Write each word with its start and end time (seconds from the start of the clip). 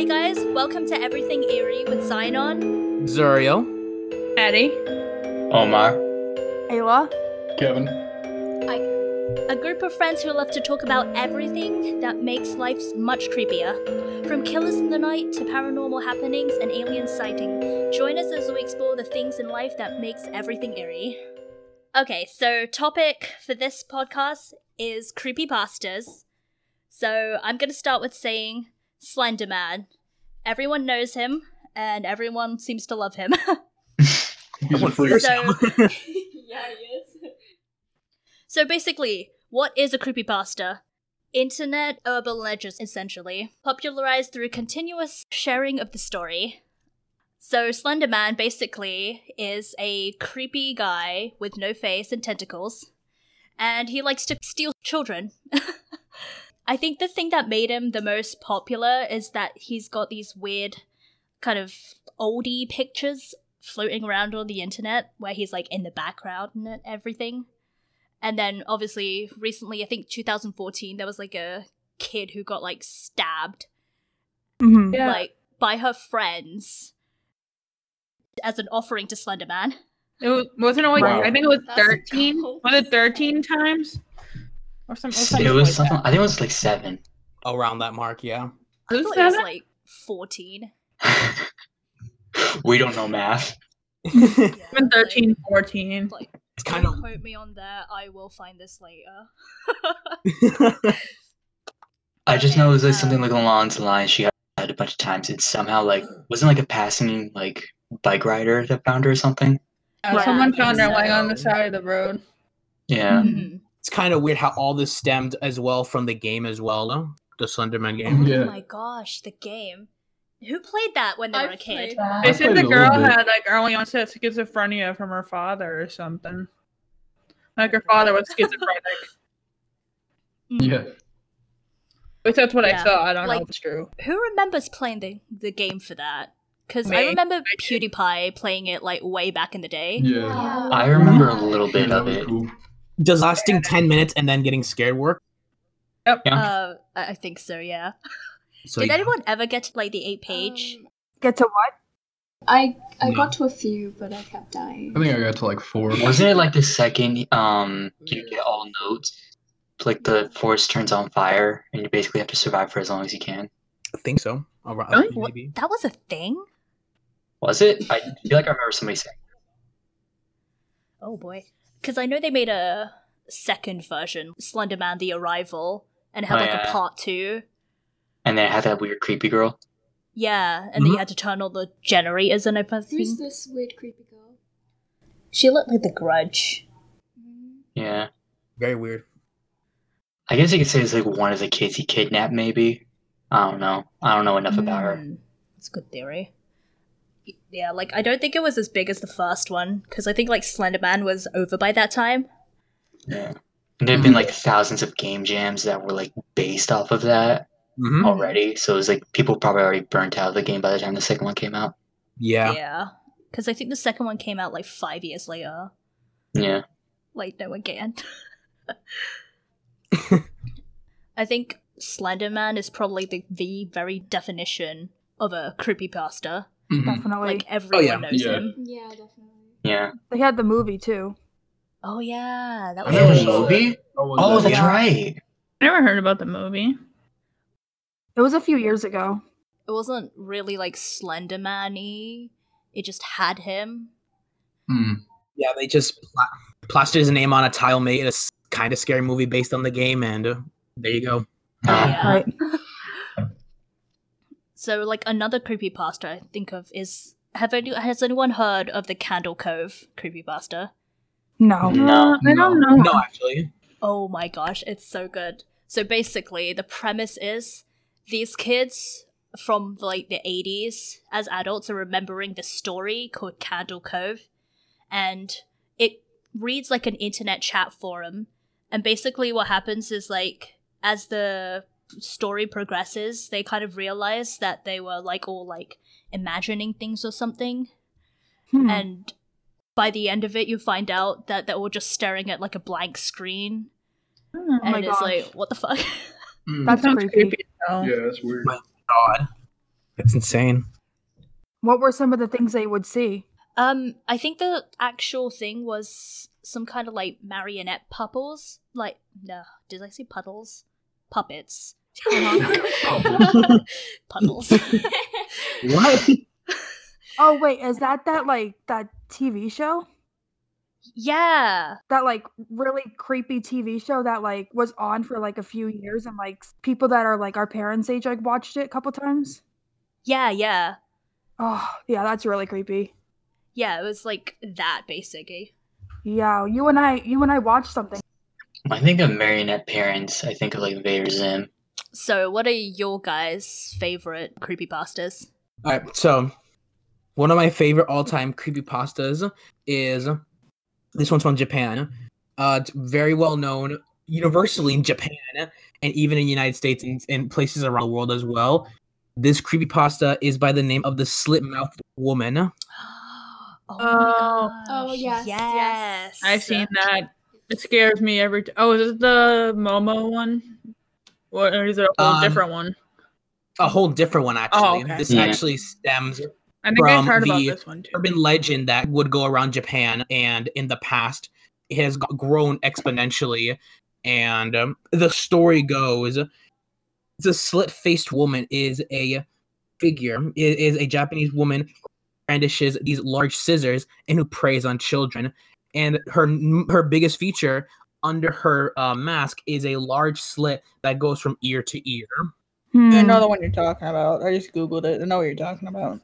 Hi 0.00 0.06
guys, 0.06 0.38
welcome 0.54 0.86
to 0.86 0.98
Everything 0.98 1.42
Eerie 1.42 1.84
with 1.84 1.98
Zynon. 2.10 3.02
Zuriel. 3.02 3.66
Eddie. 4.38 4.70
Omar. 5.52 5.92
Ayla. 6.70 7.12
Kevin. 7.58 7.86
A 7.86 9.56
group 9.60 9.82
of 9.82 9.92
friends 9.92 10.22
who 10.22 10.32
love 10.32 10.50
to 10.52 10.60
talk 10.62 10.82
about 10.82 11.06
everything 11.14 12.00
that 12.00 12.16
makes 12.16 12.54
life 12.54 12.80
much 12.96 13.28
creepier. 13.28 13.76
From 14.26 14.42
killers 14.42 14.76
in 14.76 14.88
the 14.88 14.98
night 14.98 15.34
to 15.34 15.40
paranormal 15.40 16.02
happenings 16.02 16.54
and 16.62 16.70
alien 16.70 17.06
sighting. 17.06 17.60
Join 17.92 18.16
us 18.16 18.32
as 18.32 18.50
we 18.50 18.58
explore 18.58 18.96
the 18.96 19.04
things 19.04 19.38
in 19.38 19.50
life 19.50 19.76
that 19.76 20.00
makes 20.00 20.22
everything 20.32 20.78
eerie. 20.78 21.18
Okay, 21.94 22.26
so 22.32 22.64
topic 22.64 23.34
for 23.44 23.54
this 23.54 23.84
podcast 23.86 24.54
is 24.78 25.12
creepypastas. 25.12 26.24
So 26.88 27.36
I'm 27.42 27.58
gonna 27.58 27.74
start 27.74 28.00
with 28.00 28.14
saying 28.14 28.68
Slender 29.00 29.46
Man. 29.46 29.86
Everyone 30.46 30.86
knows 30.86 31.14
him, 31.14 31.42
and 31.74 32.06
everyone 32.06 32.58
seems 32.58 32.86
to 32.86 32.94
love 32.94 33.16
him. 33.16 33.32
He's 33.98 34.82
a 34.82 34.90
freak. 34.90 35.20
So, 35.20 35.28
yeah, 35.78 35.88
he 36.78 36.84
is. 36.86 37.16
So 38.46 38.64
basically, 38.64 39.30
what 39.48 39.72
is 39.76 39.94
a 39.94 39.98
creepypasta? 39.98 40.80
Internet 41.32 42.00
urban 42.04 42.36
legends, 42.38 42.80
essentially, 42.80 43.52
popularized 43.64 44.32
through 44.32 44.48
continuous 44.50 45.24
sharing 45.30 45.80
of 45.80 45.92
the 45.92 45.98
story. 45.98 46.62
So 47.38 47.70
Slender 47.70 48.08
Man 48.08 48.34
basically 48.34 49.22
is 49.38 49.74
a 49.78 50.12
creepy 50.12 50.74
guy 50.74 51.32
with 51.38 51.56
no 51.56 51.72
face 51.72 52.12
and 52.12 52.22
tentacles, 52.22 52.90
and 53.58 53.88
he 53.88 54.02
likes 54.02 54.26
to 54.26 54.36
steal 54.42 54.72
children. 54.82 55.30
I 56.70 56.76
think 56.76 57.00
the 57.00 57.08
thing 57.08 57.30
that 57.30 57.48
made 57.48 57.68
him 57.68 57.90
the 57.90 58.00
most 58.00 58.40
popular 58.40 59.04
is 59.10 59.30
that 59.30 59.50
he's 59.56 59.88
got 59.88 60.08
these 60.08 60.36
weird 60.36 60.76
kind 61.40 61.58
of 61.58 61.74
oldie 62.18 62.68
pictures 62.68 63.34
floating 63.60 64.04
around 64.04 64.36
on 64.36 64.46
the 64.46 64.60
internet 64.62 65.10
where 65.18 65.34
he's 65.34 65.52
like 65.52 65.66
in 65.72 65.82
the 65.82 65.90
background 65.90 66.52
and 66.54 66.80
everything. 66.84 67.46
And 68.22 68.38
then 68.38 68.62
obviously 68.68 69.30
recently, 69.36 69.82
I 69.82 69.86
think 69.86 70.08
2014, 70.10 70.96
there 70.96 71.06
was 71.06 71.18
like 71.18 71.34
a 71.34 71.64
kid 71.98 72.30
who 72.34 72.44
got 72.44 72.62
like 72.62 72.84
stabbed 72.84 73.66
Mm-hmm. 74.62 74.94
Yeah. 74.94 75.08
like 75.10 75.32
by 75.58 75.78
her 75.78 75.92
friends 75.94 76.92
as 78.44 78.58
an 78.60 78.68
offering 78.70 79.08
to 79.08 79.16
Slender 79.16 79.46
Man. 79.46 79.74
It 80.20 80.28
was, 80.28 80.46
wasn't 80.58 80.86
it 80.86 80.90
like 80.90 81.02
Wow. 81.02 81.22
I 81.22 81.30
think 81.30 81.46
it 81.46 81.48
was 81.48 81.64
thirteen. 81.74 82.42
Was 82.42 82.74
it 82.74 82.90
thirteen 82.90 83.42
times? 83.42 83.98
Or 84.90 84.96
some, 84.96 85.10
or 85.10 85.12
something 85.12 85.46
It 85.46 85.50
was 85.50 85.68
like 85.68 85.88
something. 85.88 85.96
that. 85.98 86.06
I 86.06 86.10
think 86.10 86.18
it 86.18 86.22
was 86.22 86.40
like 86.40 86.50
seven. 86.50 86.98
Around 87.46 87.78
that 87.78 87.94
mark, 87.94 88.24
yeah. 88.24 88.48
I 88.90 88.94
Who's 88.94 89.06
thought 89.06 89.16
it 89.18 89.24
was 89.24 89.36
like 89.36 89.62
14. 90.06 90.70
we 92.64 92.76
don't 92.76 92.94
know 92.96 93.06
math. 93.08 93.56
Yeah, 94.04 94.46
Even 94.72 94.90
13, 94.90 95.36
14. 95.48 96.08
Like, 96.08 96.10
like 96.12 96.28
It's 96.56 96.64
kind 96.64 96.82
don't 96.82 96.94
of 96.94 97.00
quote 97.00 97.20
me 97.22 97.34
on 97.36 97.54
that. 97.54 97.86
I 97.94 98.08
will 98.08 98.30
find 98.30 98.58
this 98.58 98.80
later. 98.80 99.28
I 102.26 102.36
just 102.36 102.56
know 102.56 102.68
it 102.68 102.72
was 102.72 102.84
like 102.84 102.94
something 102.94 103.16
Um, 103.18 103.22
like 103.22 103.30
along 103.30 103.68
the 103.68 103.84
lines 103.84 104.10
she 104.10 104.24
had 104.24 104.70
a 104.70 104.74
bunch 104.74 104.92
of 104.92 104.98
times. 104.98 105.30
It's 105.30 105.44
somehow 105.44 105.82
like 105.84 106.04
wasn't 106.28 106.48
like 106.48 106.58
a 106.62 106.66
passing 106.66 107.30
like 107.34 107.64
bike 108.02 108.24
rider 108.24 108.66
that 108.66 108.84
found 108.84 109.04
her 109.04 109.12
or 109.12 109.16
something. 109.16 109.58
Yeah, 110.04 110.14
Yeah, 110.14 110.24
someone 110.24 110.52
found 110.52 110.78
her 110.80 110.86
think 110.86 110.96
lying 110.96 111.10
on 111.12 111.28
the 111.28 111.36
side 111.36 111.66
of 111.74 111.82
the 111.82 111.88
road. 111.88 112.20
Yeah. 112.88 113.22
Mhm. 113.22 113.60
It's 113.80 113.90
kind 113.90 114.14
of 114.14 114.22
weird 114.22 114.38
how 114.38 114.52
all 114.56 114.74
this 114.74 114.94
stemmed 114.96 115.36
as 115.42 115.58
well 115.58 115.82
from 115.84 116.06
the 116.06 116.14
game 116.14 116.46
as 116.46 116.60
well, 116.60 116.88
though. 116.88 117.10
The 117.38 117.46
Slenderman 117.46 117.96
game. 117.98 118.22
Oh 118.24 118.26
Yeah. 118.26 118.44
my 118.44 118.60
gosh, 118.60 119.20
the 119.22 119.30
game. 119.32 119.88
Who 120.46 120.58
played 120.60 120.94
that 120.94 121.18
when 121.18 121.32
they 121.32 121.38
were 121.38 121.52
a 121.52 121.56
kid? 121.56 121.90
They 121.90 121.98
I 121.98 122.32
said 122.32 122.56
the 122.56 122.62
girl 122.62 122.92
had 122.92 123.24
like 123.26 123.44
early 123.46 123.74
onset 123.74 124.08
schizophrenia 124.10 124.96
from 124.96 125.10
her 125.10 125.22
father 125.22 125.80
or 125.82 125.88
something. 125.88 126.48
Like 127.56 127.72
her 127.72 127.82
father 127.86 128.12
was 128.14 128.24
schizophrenic. 128.36 128.82
Yeah. 130.48 130.78
At 130.78 130.86
least 132.24 132.36
that's 132.36 132.54
what 132.54 132.66
Yeah. 132.66 132.80
I 132.80 132.84
saw. 132.84 133.04
I 133.04 133.12
don't 133.12 133.26
know 133.28 133.32
if 133.34 133.48
it's 133.48 133.60
true. 133.60 133.88
Who 134.04 134.20
remembers 134.30 134.68
playing 134.68 135.00
the, 135.00 135.20
the 135.30 135.52
game 135.52 135.78
for 135.78 135.94
that? 135.94 136.34
Because 136.66 136.90
I 136.90 137.04
remember 137.06 137.40
did. 137.68 137.90
PewDiePie 137.92 138.34
playing 138.34 138.66
it 138.66 138.82
like 138.82 139.00
way 139.02 139.30
back 139.30 139.54
in 139.54 139.60
the 139.60 139.68
day. 139.68 139.98
Yeah. 140.02 140.26
I 140.72 140.86
remember 140.86 141.28
a 141.28 141.34
little 141.34 141.70
bit 141.70 141.90
of 141.92 142.08
it. 142.08 142.26
cool. 142.26 142.48
Does 143.02 143.22
lasting 143.22 143.62
10 143.62 143.88
minutes 143.88 144.12
and 144.16 144.28
then 144.28 144.42
getting 144.42 144.62
scared 144.62 144.96
work? 144.96 145.22
Yeah. 146.06 146.14
Uh, 146.26 146.74
I 146.96 147.04
I 147.10 147.14
think 147.14 147.38
so, 147.38 147.58
yeah. 147.58 147.92
So 148.66 148.80
Did 148.80 148.88
yeah. 148.88 148.94
anyone 148.94 149.22
ever 149.26 149.46
get 149.46 149.62
to 149.64 149.72
like 149.74 149.92
the 149.92 150.04
eight 150.04 150.22
page? 150.22 150.76
Um, 150.78 150.88
Get 151.20 151.36
to 151.38 151.44
what? 151.44 151.72
I 152.48 152.76
I 153.00 153.10
No. 153.10 153.16
got 153.16 153.32
to 153.32 153.44
a 153.44 153.50
few, 153.50 153.94
but 153.98 154.12
I 154.12 154.22
kept 154.22 154.52
dying. 154.52 154.92
I 154.96 155.00
think 155.00 155.14
I 155.14 155.20
got 155.20 155.36
to 155.36 155.46
like 155.46 155.60
four. 155.60 155.90
Wasn't 155.90 156.28
it 156.28 156.36
like 156.36 156.52
the 156.52 156.62
second 156.62 157.26
um 157.32 157.90
you 158.04 158.28
get 158.28 158.40
all 158.40 158.68
notes? 158.82 159.12
Like 159.84 160.04
the 160.04 160.30
forest 160.34 160.70
turns 160.70 160.92
on 160.92 161.08
fire 161.10 161.64
and 161.72 161.82
you 161.82 161.88
basically 161.90 162.20
have 162.20 162.28
to 162.28 162.36
survive 162.36 162.70
for 162.72 162.80
as 162.80 162.90
long 162.90 163.04
as 163.04 163.12
you 163.12 163.18
can. 163.18 163.48
I 163.94 163.98
think 163.98 164.20
so. 164.20 164.44
All 164.64 164.76
right, 164.76 164.90
Really? 164.90 165.08
What- 165.14 165.34
maybe. 165.34 165.52
that 165.54 165.68
was 165.70 165.84
a 165.84 165.90
thing? 166.08 166.42
Was 167.40 167.62
it? 167.62 167.84
I 167.90 168.00
feel 168.00 168.36
like 168.36 168.46
I 168.46 168.50
remember 168.50 168.72
somebody 168.72 168.96
saying. 168.96 169.16
Oh 171.02 171.16
boy. 171.16 171.44
Because 171.80 171.98
I 171.98 172.06
know 172.06 172.18
they 172.20 172.30
made 172.30 172.48
a 172.48 172.92
second 173.28 173.86
version, 173.86 174.34
Slenderman 174.40 174.98
the 174.98 175.12
Arrival, 175.12 175.86
and 176.12 176.24
it 176.24 176.28
had 176.28 176.38
Oh, 176.38 176.40
like 176.42 176.50
a 176.50 176.64
yeah. 176.64 176.72
part 176.72 176.96
two. 176.98 177.42
And 178.24 178.36
then 178.36 178.46
it 178.46 178.52
had 178.52 178.64
that 178.64 178.80
weird 178.80 179.00
creepy 179.00 179.28
girl. 179.28 179.58
Yeah, 180.12 180.68
and 180.72 180.84
then 180.84 180.92
you 180.92 180.98
had 180.98 181.08
to 181.08 181.14
turn 181.14 181.40
all 181.40 181.48
the 181.50 181.70
generators 181.82 182.44
and 182.44 182.58
everything. 182.58 182.98
Who's 182.98 183.12
everything. 183.12 183.24
this 183.26 183.48
weird 183.50 183.76
creepy 183.76 184.04
girl? 184.10 184.34
She 185.30 185.48
looked 185.48 185.70
like 185.70 185.82
the 185.82 185.92
grudge. 185.92 186.66
Mm. 187.18 187.60
Yeah. 187.74 188.08
Very 188.58 188.74
weird. 188.74 189.04
I 190.28 190.36
guess 190.36 190.52
you 190.52 190.58
could 190.58 190.66
say 190.66 190.80
it's 190.82 190.92
like 190.92 191.06
one 191.06 191.32
of 191.32 191.38
the 191.38 191.48
kids 191.48 191.76
he 191.76 191.84
kidnapped, 191.84 192.32
maybe. 192.32 192.86
I 193.30 193.50
don't 193.50 193.60
know. 193.60 193.84
I 194.02 194.14
don't 194.14 194.24
know 194.24 194.36
enough 194.36 194.58
about 194.58 194.82
her. 194.82 194.96
Hmm, 194.96 195.14
That's 195.56 195.68
a 195.68 195.72
good 195.72 195.90
theory. 195.90 196.34
Y- 197.30 197.38
Yeah, 197.50 197.70
like 197.72 197.90
I 197.94 198.02
don't 198.02 198.20
think 198.20 198.34
it 198.36 198.42
was 198.42 198.58
as 198.58 198.68
big 198.68 198.90
as 198.90 199.00
the 199.00 199.06
first 199.06 199.50
one 199.50 199.78
because 199.88 200.06
I 200.06 200.12
think 200.12 200.28
like 200.28 200.42
Slenderman 200.42 201.04
was 201.04 201.28
over 201.34 201.56
by 201.56 201.72
that 201.72 201.90
time. 201.90 202.26
Yeah. 203.06 203.32
And 203.78 203.88
there've 203.88 204.02
been 204.02 204.12
like 204.12 204.30
thousands 204.30 204.82
of 204.82 204.96
game 204.96 205.24
jams 205.24 205.62
that 205.62 205.82
were 205.82 205.92
like 205.92 206.12
based 206.34 206.70
off 206.70 206.90
of 206.90 207.02
that 207.02 207.48
hmm 207.76 208.04
already. 208.04 208.56
So 208.56 208.74
it 208.74 208.76
was 208.76 208.88
like 208.88 209.10
people 209.12 209.36
probably 209.36 209.62
already 209.62 209.80
burnt 209.80 210.18
out 210.18 210.28
of 210.28 210.34
the 210.34 210.42
game 210.42 210.60
by 210.60 210.72
the 210.72 210.78
time 210.78 210.94
the 210.94 211.00
second 211.00 211.24
one 211.24 211.34
came 211.34 211.54
out. 211.54 211.74
Yeah. 212.18 212.52
Yeah, 212.52 212.88
because 213.30 213.48
I 213.48 213.54
think 213.54 213.70
the 213.70 213.76
second 213.76 214.06
one 214.06 214.18
came 214.18 214.38
out 214.38 214.52
like 214.52 214.66
five 214.66 215.04
years 215.04 215.28
later. 215.28 215.70
Yeah. 216.34 216.62
Like 217.14 217.38
no 217.40 217.48
one 217.50 217.62
can. 217.62 217.94
I 221.16 221.24
think 221.24 221.58
Slenderman 221.80 222.56
is 222.56 222.70
probably 222.70 223.04
the, 223.06 223.24
the 223.30 223.64
very 223.64 223.98
definition 223.98 224.90
of 225.18 225.32
a 225.32 225.54
creepypasta. 225.58 226.46
Mm-hmm. 226.70 226.84
Definitely. 226.88 227.28
Like 227.28 227.44
everyone 227.50 227.84
yeah. 227.84 227.96
knows 227.96 228.24
Yeah. 228.24 228.32
him. 228.32 228.54
Yeah, 228.58 228.88
definitely. 228.90 229.24
Yeah. 229.64 229.90
they 230.10 230.18
had 230.18 230.36
the 230.36 230.44
movie 230.44 230.78
too. 230.78 231.16
Oh 231.82 231.98
yeah, 232.00 232.72
that 232.76 232.82
Oh, 232.86 232.90
was 232.90 232.94
there 232.94 233.08
was 233.08 233.24
a 233.24 233.30
a 233.30 233.40
movie? 233.40 233.76
Oh, 233.96 234.34
was 234.34 234.42
that's 234.44 234.54
Yeah. 234.54 234.66
right. 234.66 235.16
I 235.60 235.64
never 235.64 235.82
heard 235.82 235.98
about 235.98 236.18
the 236.18 236.26
movie. 236.26 236.76
It 238.16 238.20
was 238.20 238.34
a 238.34 238.40
few 238.40 238.56
years 238.56 238.84
ago. 238.84 239.20
It 239.68 239.72
wasn't 239.72 240.12
really 240.16 240.56
like 240.56 240.76
Slenderman-y. 240.76 242.28
It 242.72 242.84
just 242.84 243.02
had 243.02 243.38
him. 243.38 243.88
Hmm. 244.68 244.94
Yeah, 245.36 245.48
they 245.56 245.66
just 245.66 246.00
pla- 246.02 246.28
plastered 246.68 247.00
his 247.00 247.10
name 247.10 247.32
on 247.32 247.44
a 247.44 247.50
tile, 247.50 247.80
made 247.80 248.06
a 248.06 248.12
kind 248.50 248.72
of 248.72 248.78
scary 248.78 249.00
movie 249.00 249.26
based 249.26 249.54
on 249.54 249.62
the 249.62 249.70
game, 249.70 250.02
and 250.02 250.26
uh, 250.26 250.34
there 250.76 250.92
you 250.92 251.04
go. 251.06 251.26
Yeah. 251.64 252.06
Right. 252.08 252.26
So, 254.60 254.82
like 254.82 255.02
another 255.06 255.40
creepypasta 255.40 256.04
I 256.04 256.20
think 256.34 256.52
of 256.52 256.70
is 256.74 257.14
have 257.34 257.54
any, 257.54 257.72
has 257.72 258.02
anyone 258.02 258.32
heard 258.32 258.68
of 258.68 258.88
the 258.88 258.94
Candle 258.94 259.34
Cove 259.34 259.84
creepypasta? 259.96 260.72
No. 261.38 261.70
No. 261.70 262.12
Uh, 262.12 262.18
I 262.26 262.34
don't 262.34 262.60
know. 262.60 262.76
No, 262.76 262.92
actually. 263.02 263.52
Oh 263.80 264.06
my 264.08 264.28
gosh, 264.28 264.62
it's 264.66 264.86
so 264.86 265.08
good. 265.08 265.44
So 265.66 265.82
basically, 265.82 266.52
the 266.52 266.62
premise 266.62 267.16
is 267.22 267.64
these 268.08 268.36
kids 268.36 269.06
from 269.42 269.78
like 269.80 270.10
the 270.10 270.20
80s 270.26 270.98
as 271.10 271.26
adults 271.28 271.70
are 271.70 271.74
remembering 271.74 272.34
the 272.34 272.42
story 272.42 273.10
called 273.10 273.40
Candle 273.40 273.80
Cove 273.80 274.28
and 274.90 275.36
it 275.78 276.02
reads 276.38 276.70
like 276.70 276.86
an 276.86 276.96
internet 276.96 277.40
chat 277.40 277.72
forum 277.72 278.26
and 278.70 278.82
basically 278.82 279.32
what 279.32 279.46
happens 279.46 279.90
is 279.90 280.10
like 280.10 280.56
as 280.82 281.06
the 281.06 281.64
story 281.98 282.46
progresses 282.46 283.28
they 283.30 283.42
kind 283.42 283.64
of 283.64 283.76
realize 283.76 284.38
that 284.38 284.64
they 284.64 284.80
were 284.80 285.00
like 285.00 285.26
all 285.28 285.46
like 285.46 285.78
imagining 286.12 286.74
things 286.74 287.04
or 287.04 287.12
something 287.12 287.68
Hmm. 288.50 288.68
and 288.70 289.12
by 289.76 289.90
the 289.90 290.08
end 290.08 290.24
of 290.24 290.34
it 290.34 290.48
you 290.48 290.58
find 290.58 290.90
out 290.90 291.26
that 291.28 291.46
they're 291.46 291.56
all 291.56 291.68
just 291.68 291.90
staring 291.92 292.30
at 292.30 292.40
like 292.40 292.54
a 292.54 292.60
blank 292.60 292.98
screen 292.98 293.66
Oh, 294.34 294.58
and 294.62 294.72
my 294.72 294.78
it's 294.78 294.88
gosh. 294.88 295.02
like 295.02 295.24
what 295.34 295.48
the 295.48 295.54
fuck 295.54 295.78
Hmm. 296.46 296.64
That's 296.64 296.82
sounds 296.82 296.98
creepy. 297.04 297.16
creepy. 297.30 297.46
Yeah, 297.68 297.96
that's 298.04 298.22
weird. 298.22 298.44
My 298.46 298.58
God. 298.88 299.28
It's 299.98 300.14
insane. 300.14 300.64
What 301.60 301.78
were 301.80 301.92
some 301.92 302.12
of 302.14 302.18
the 302.18 302.26
things 302.26 302.52
they 302.54 302.66
would 302.66 302.86
see? 302.86 303.26
Um, 303.58 303.96
I 304.08 304.16
think 304.16 304.38
the 304.38 304.64
actual 304.80 305.30
thing 305.30 305.66
was 305.66 306.28
some 306.42 306.64
kind 306.64 306.88
of 306.88 306.94
like 306.94 307.18
marionette 307.22 307.82
puppets. 307.90 308.60
Like, 308.74 308.96
no, 309.22 309.42
did 309.68 309.82
I 309.82 309.90
say 309.90 310.04
puddles? 310.04 310.64
Puppets. 311.10 311.74
Uh-huh. 312.12 313.58
Puddles. 314.08 314.52
What? 315.62 316.08
Oh 317.18 317.38
wait, 317.38 317.60
is 317.60 317.78
that 317.78 318.06
that 318.06 318.26
like 318.26 318.54
that 318.66 318.88
TV 319.10 319.52
show? 319.52 319.86
yeah. 320.94 321.76
That 321.88 322.04
like 322.04 322.26
really 322.50 322.82
creepy 322.96 323.40
TV 323.40 323.84
show 323.84 324.02
that 324.02 324.22
like 324.22 324.48
was 324.54 324.72
on 324.78 325.02
for 325.02 325.18
like 325.18 325.38
a 325.38 325.42
few 325.42 325.68
years 325.68 326.06
and 326.06 326.16
like 326.16 326.44
people 326.62 326.88
that 326.88 327.06
are 327.06 327.16
like 327.18 327.36
our 327.36 327.46
parents' 327.46 327.90
age 327.90 328.06
like 328.06 328.22
watched 328.22 328.56
it 328.56 328.64
a 328.64 328.68
couple 328.68 328.92
times. 328.92 329.42
Yeah, 330.04 330.30
yeah. 330.30 330.76
Oh 331.38 331.68
yeah, 331.86 332.02
that's 332.02 332.26
really 332.26 332.46
creepy. 332.46 332.94
Yeah, 333.54 333.80
it 333.80 333.84
was 333.84 334.04
like 334.04 334.36
that 334.56 334.82
basically. 334.86 335.54
Yeah, 336.04 336.46
you 336.46 336.68
and 336.68 336.78
I, 336.78 336.96
you 336.96 337.22
and 337.22 337.30
I 337.30 337.38
watched 337.38 337.72
something. 337.72 338.00
I 338.70 338.80
think 338.80 339.00
of 339.00 339.10
marionette 339.10 339.66
parents. 339.66 340.24
I 340.24 340.34
think 340.34 340.54
of 340.54 340.60
like 340.60 340.82
Vader 340.82 341.10
Zim. 341.10 341.48
So, 341.92 342.30
what 342.30 342.46
are 342.46 342.50
your 342.50 343.00
guys' 343.00 343.74
favorite 343.78 344.34
creepypastas? 344.40 345.26
All 345.64 345.72
right, 345.72 345.96
so 345.96 346.30
one 347.14 347.30
of 347.30 347.36
my 347.36 347.50
favorite 347.50 347.88
all-time 347.88 348.32
creepypastas 348.32 349.30
is 349.66 350.08
this 350.94 351.10
one's 351.10 351.22
from 351.22 351.36
Japan. 351.36 351.90
Uh, 352.38 352.60
it's 352.62 352.70
very 352.70 353.14
well 353.14 353.36
known 353.36 353.78
universally 354.06 354.74
in 354.74 354.82
Japan 354.82 355.10
and 355.82 355.92
even 355.94 356.16
in 356.18 356.24
the 356.24 356.30
United 356.30 356.56
States 356.56 356.82
and, 356.82 357.04
and 357.08 357.30
places 357.30 357.64
around 357.64 357.82
the 357.88 357.92
world 357.92 358.10
as 358.10 358.24
well. 358.24 358.66
This 359.16 359.40
creepypasta 359.40 360.16
is 360.20 360.38
by 360.38 360.52
the 360.52 360.62
name 360.62 360.82
of 360.84 360.96
the 360.96 361.04
slit-mouthed 361.04 361.80
woman. 361.96 362.38
oh, 362.38 362.50
Oh. 363.68 364.48
my 364.48 364.64
Oh, 364.68 364.86
gosh, 364.86 364.98
yes, 364.98 365.26
yes. 365.26 365.54
yes. 365.54 366.20
I've 366.24 366.42
seen 366.42 366.66
that. 366.72 367.10
It 367.50 367.60
scares 367.60 368.00
me 368.00 368.20
every 368.20 368.44
time. 368.44 368.54
Oh, 368.58 368.72
is 368.72 368.92
this 368.92 369.00
the 369.00 369.52
Momo 369.56 370.10
one? 370.10 370.40
Or 371.30 371.48
or 371.48 371.66
is 371.66 371.78
it 371.78 371.84
a 371.84 372.02
whole 372.02 372.14
Um, 372.14 372.20
different 372.22 372.50
one? 372.50 372.74
A 373.58 373.68
whole 373.68 373.88
different 373.88 374.24
one, 374.24 374.36
actually. 374.36 374.84
okay. 374.84 374.96
This 374.96 375.10
Yeah. 375.10 375.22
actually 375.22 375.56
stems 375.56 376.20
I 376.64 376.68
think 376.70 376.78
from 376.78 377.06
heard 377.06 377.22
about 377.24 377.38
the 377.38 377.50
this 377.50 377.66
one 377.66 377.82
too. 377.82 377.90
urban 377.94 378.16
legend 378.16 378.68
that 378.68 378.88
would 378.88 379.10
go 379.10 379.24
around 379.24 379.52
Japan, 379.52 380.04
and 380.10 380.48
in 380.54 380.68
the 380.68 380.78
past, 380.78 381.30
it 381.68 381.76
has 381.82 381.96
grown 381.96 382.58
exponentially. 382.60 383.56
And 384.04 384.56
um, 384.56 384.76
the 384.92 385.10
story 385.10 385.62
goes, 385.62 386.18
the 387.18 387.34
slit-faced 387.34 388.12
woman 388.12 388.46
is 388.50 388.82
a 388.90 389.24
figure, 389.78 390.18
i- 390.18 390.32
is 390.36 390.76
a 390.76 390.86
Japanese 390.86 391.32
woman 391.32 391.62
who 391.62 391.88
brandishes 392.26 392.78
these 392.82 393.00
large 393.00 393.36
scissors 393.36 393.86
and 394.08 394.18
who 394.18 394.24
preys 394.24 394.64
on 394.64 394.78
children. 394.78 395.32
And 395.74 395.98
her 396.08 396.26
her 396.70 396.82
biggest 396.82 397.18
feature 397.18 397.68
under 398.02 398.30
her 398.32 398.72
uh, 398.78 398.94
mask 398.94 399.40
is 399.46 399.66
a 399.66 399.76
large 399.76 400.20
slit 400.20 400.62
that 400.82 400.98
goes 400.98 401.20
from 401.20 401.36
ear 401.42 401.62
to 401.64 401.90
ear. 401.90 402.06
I 402.22 402.78
Hmm. 402.78 403.06
know 403.06 403.20
the 403.20 403.28
one 403.28 403.40
you're 403.42 403.50
talking 403.50 403.88
about. 403.88 404.22
I 404.22 404.32
just 404.34 404.52
googled 404.52 404.84
it. 404.84 405.02
I 405.02 405.04
know 405.04 405.18
what 405.18 405.24
you're 405.24 405.34
talking 405.34 405.68
about. 405.68 406.00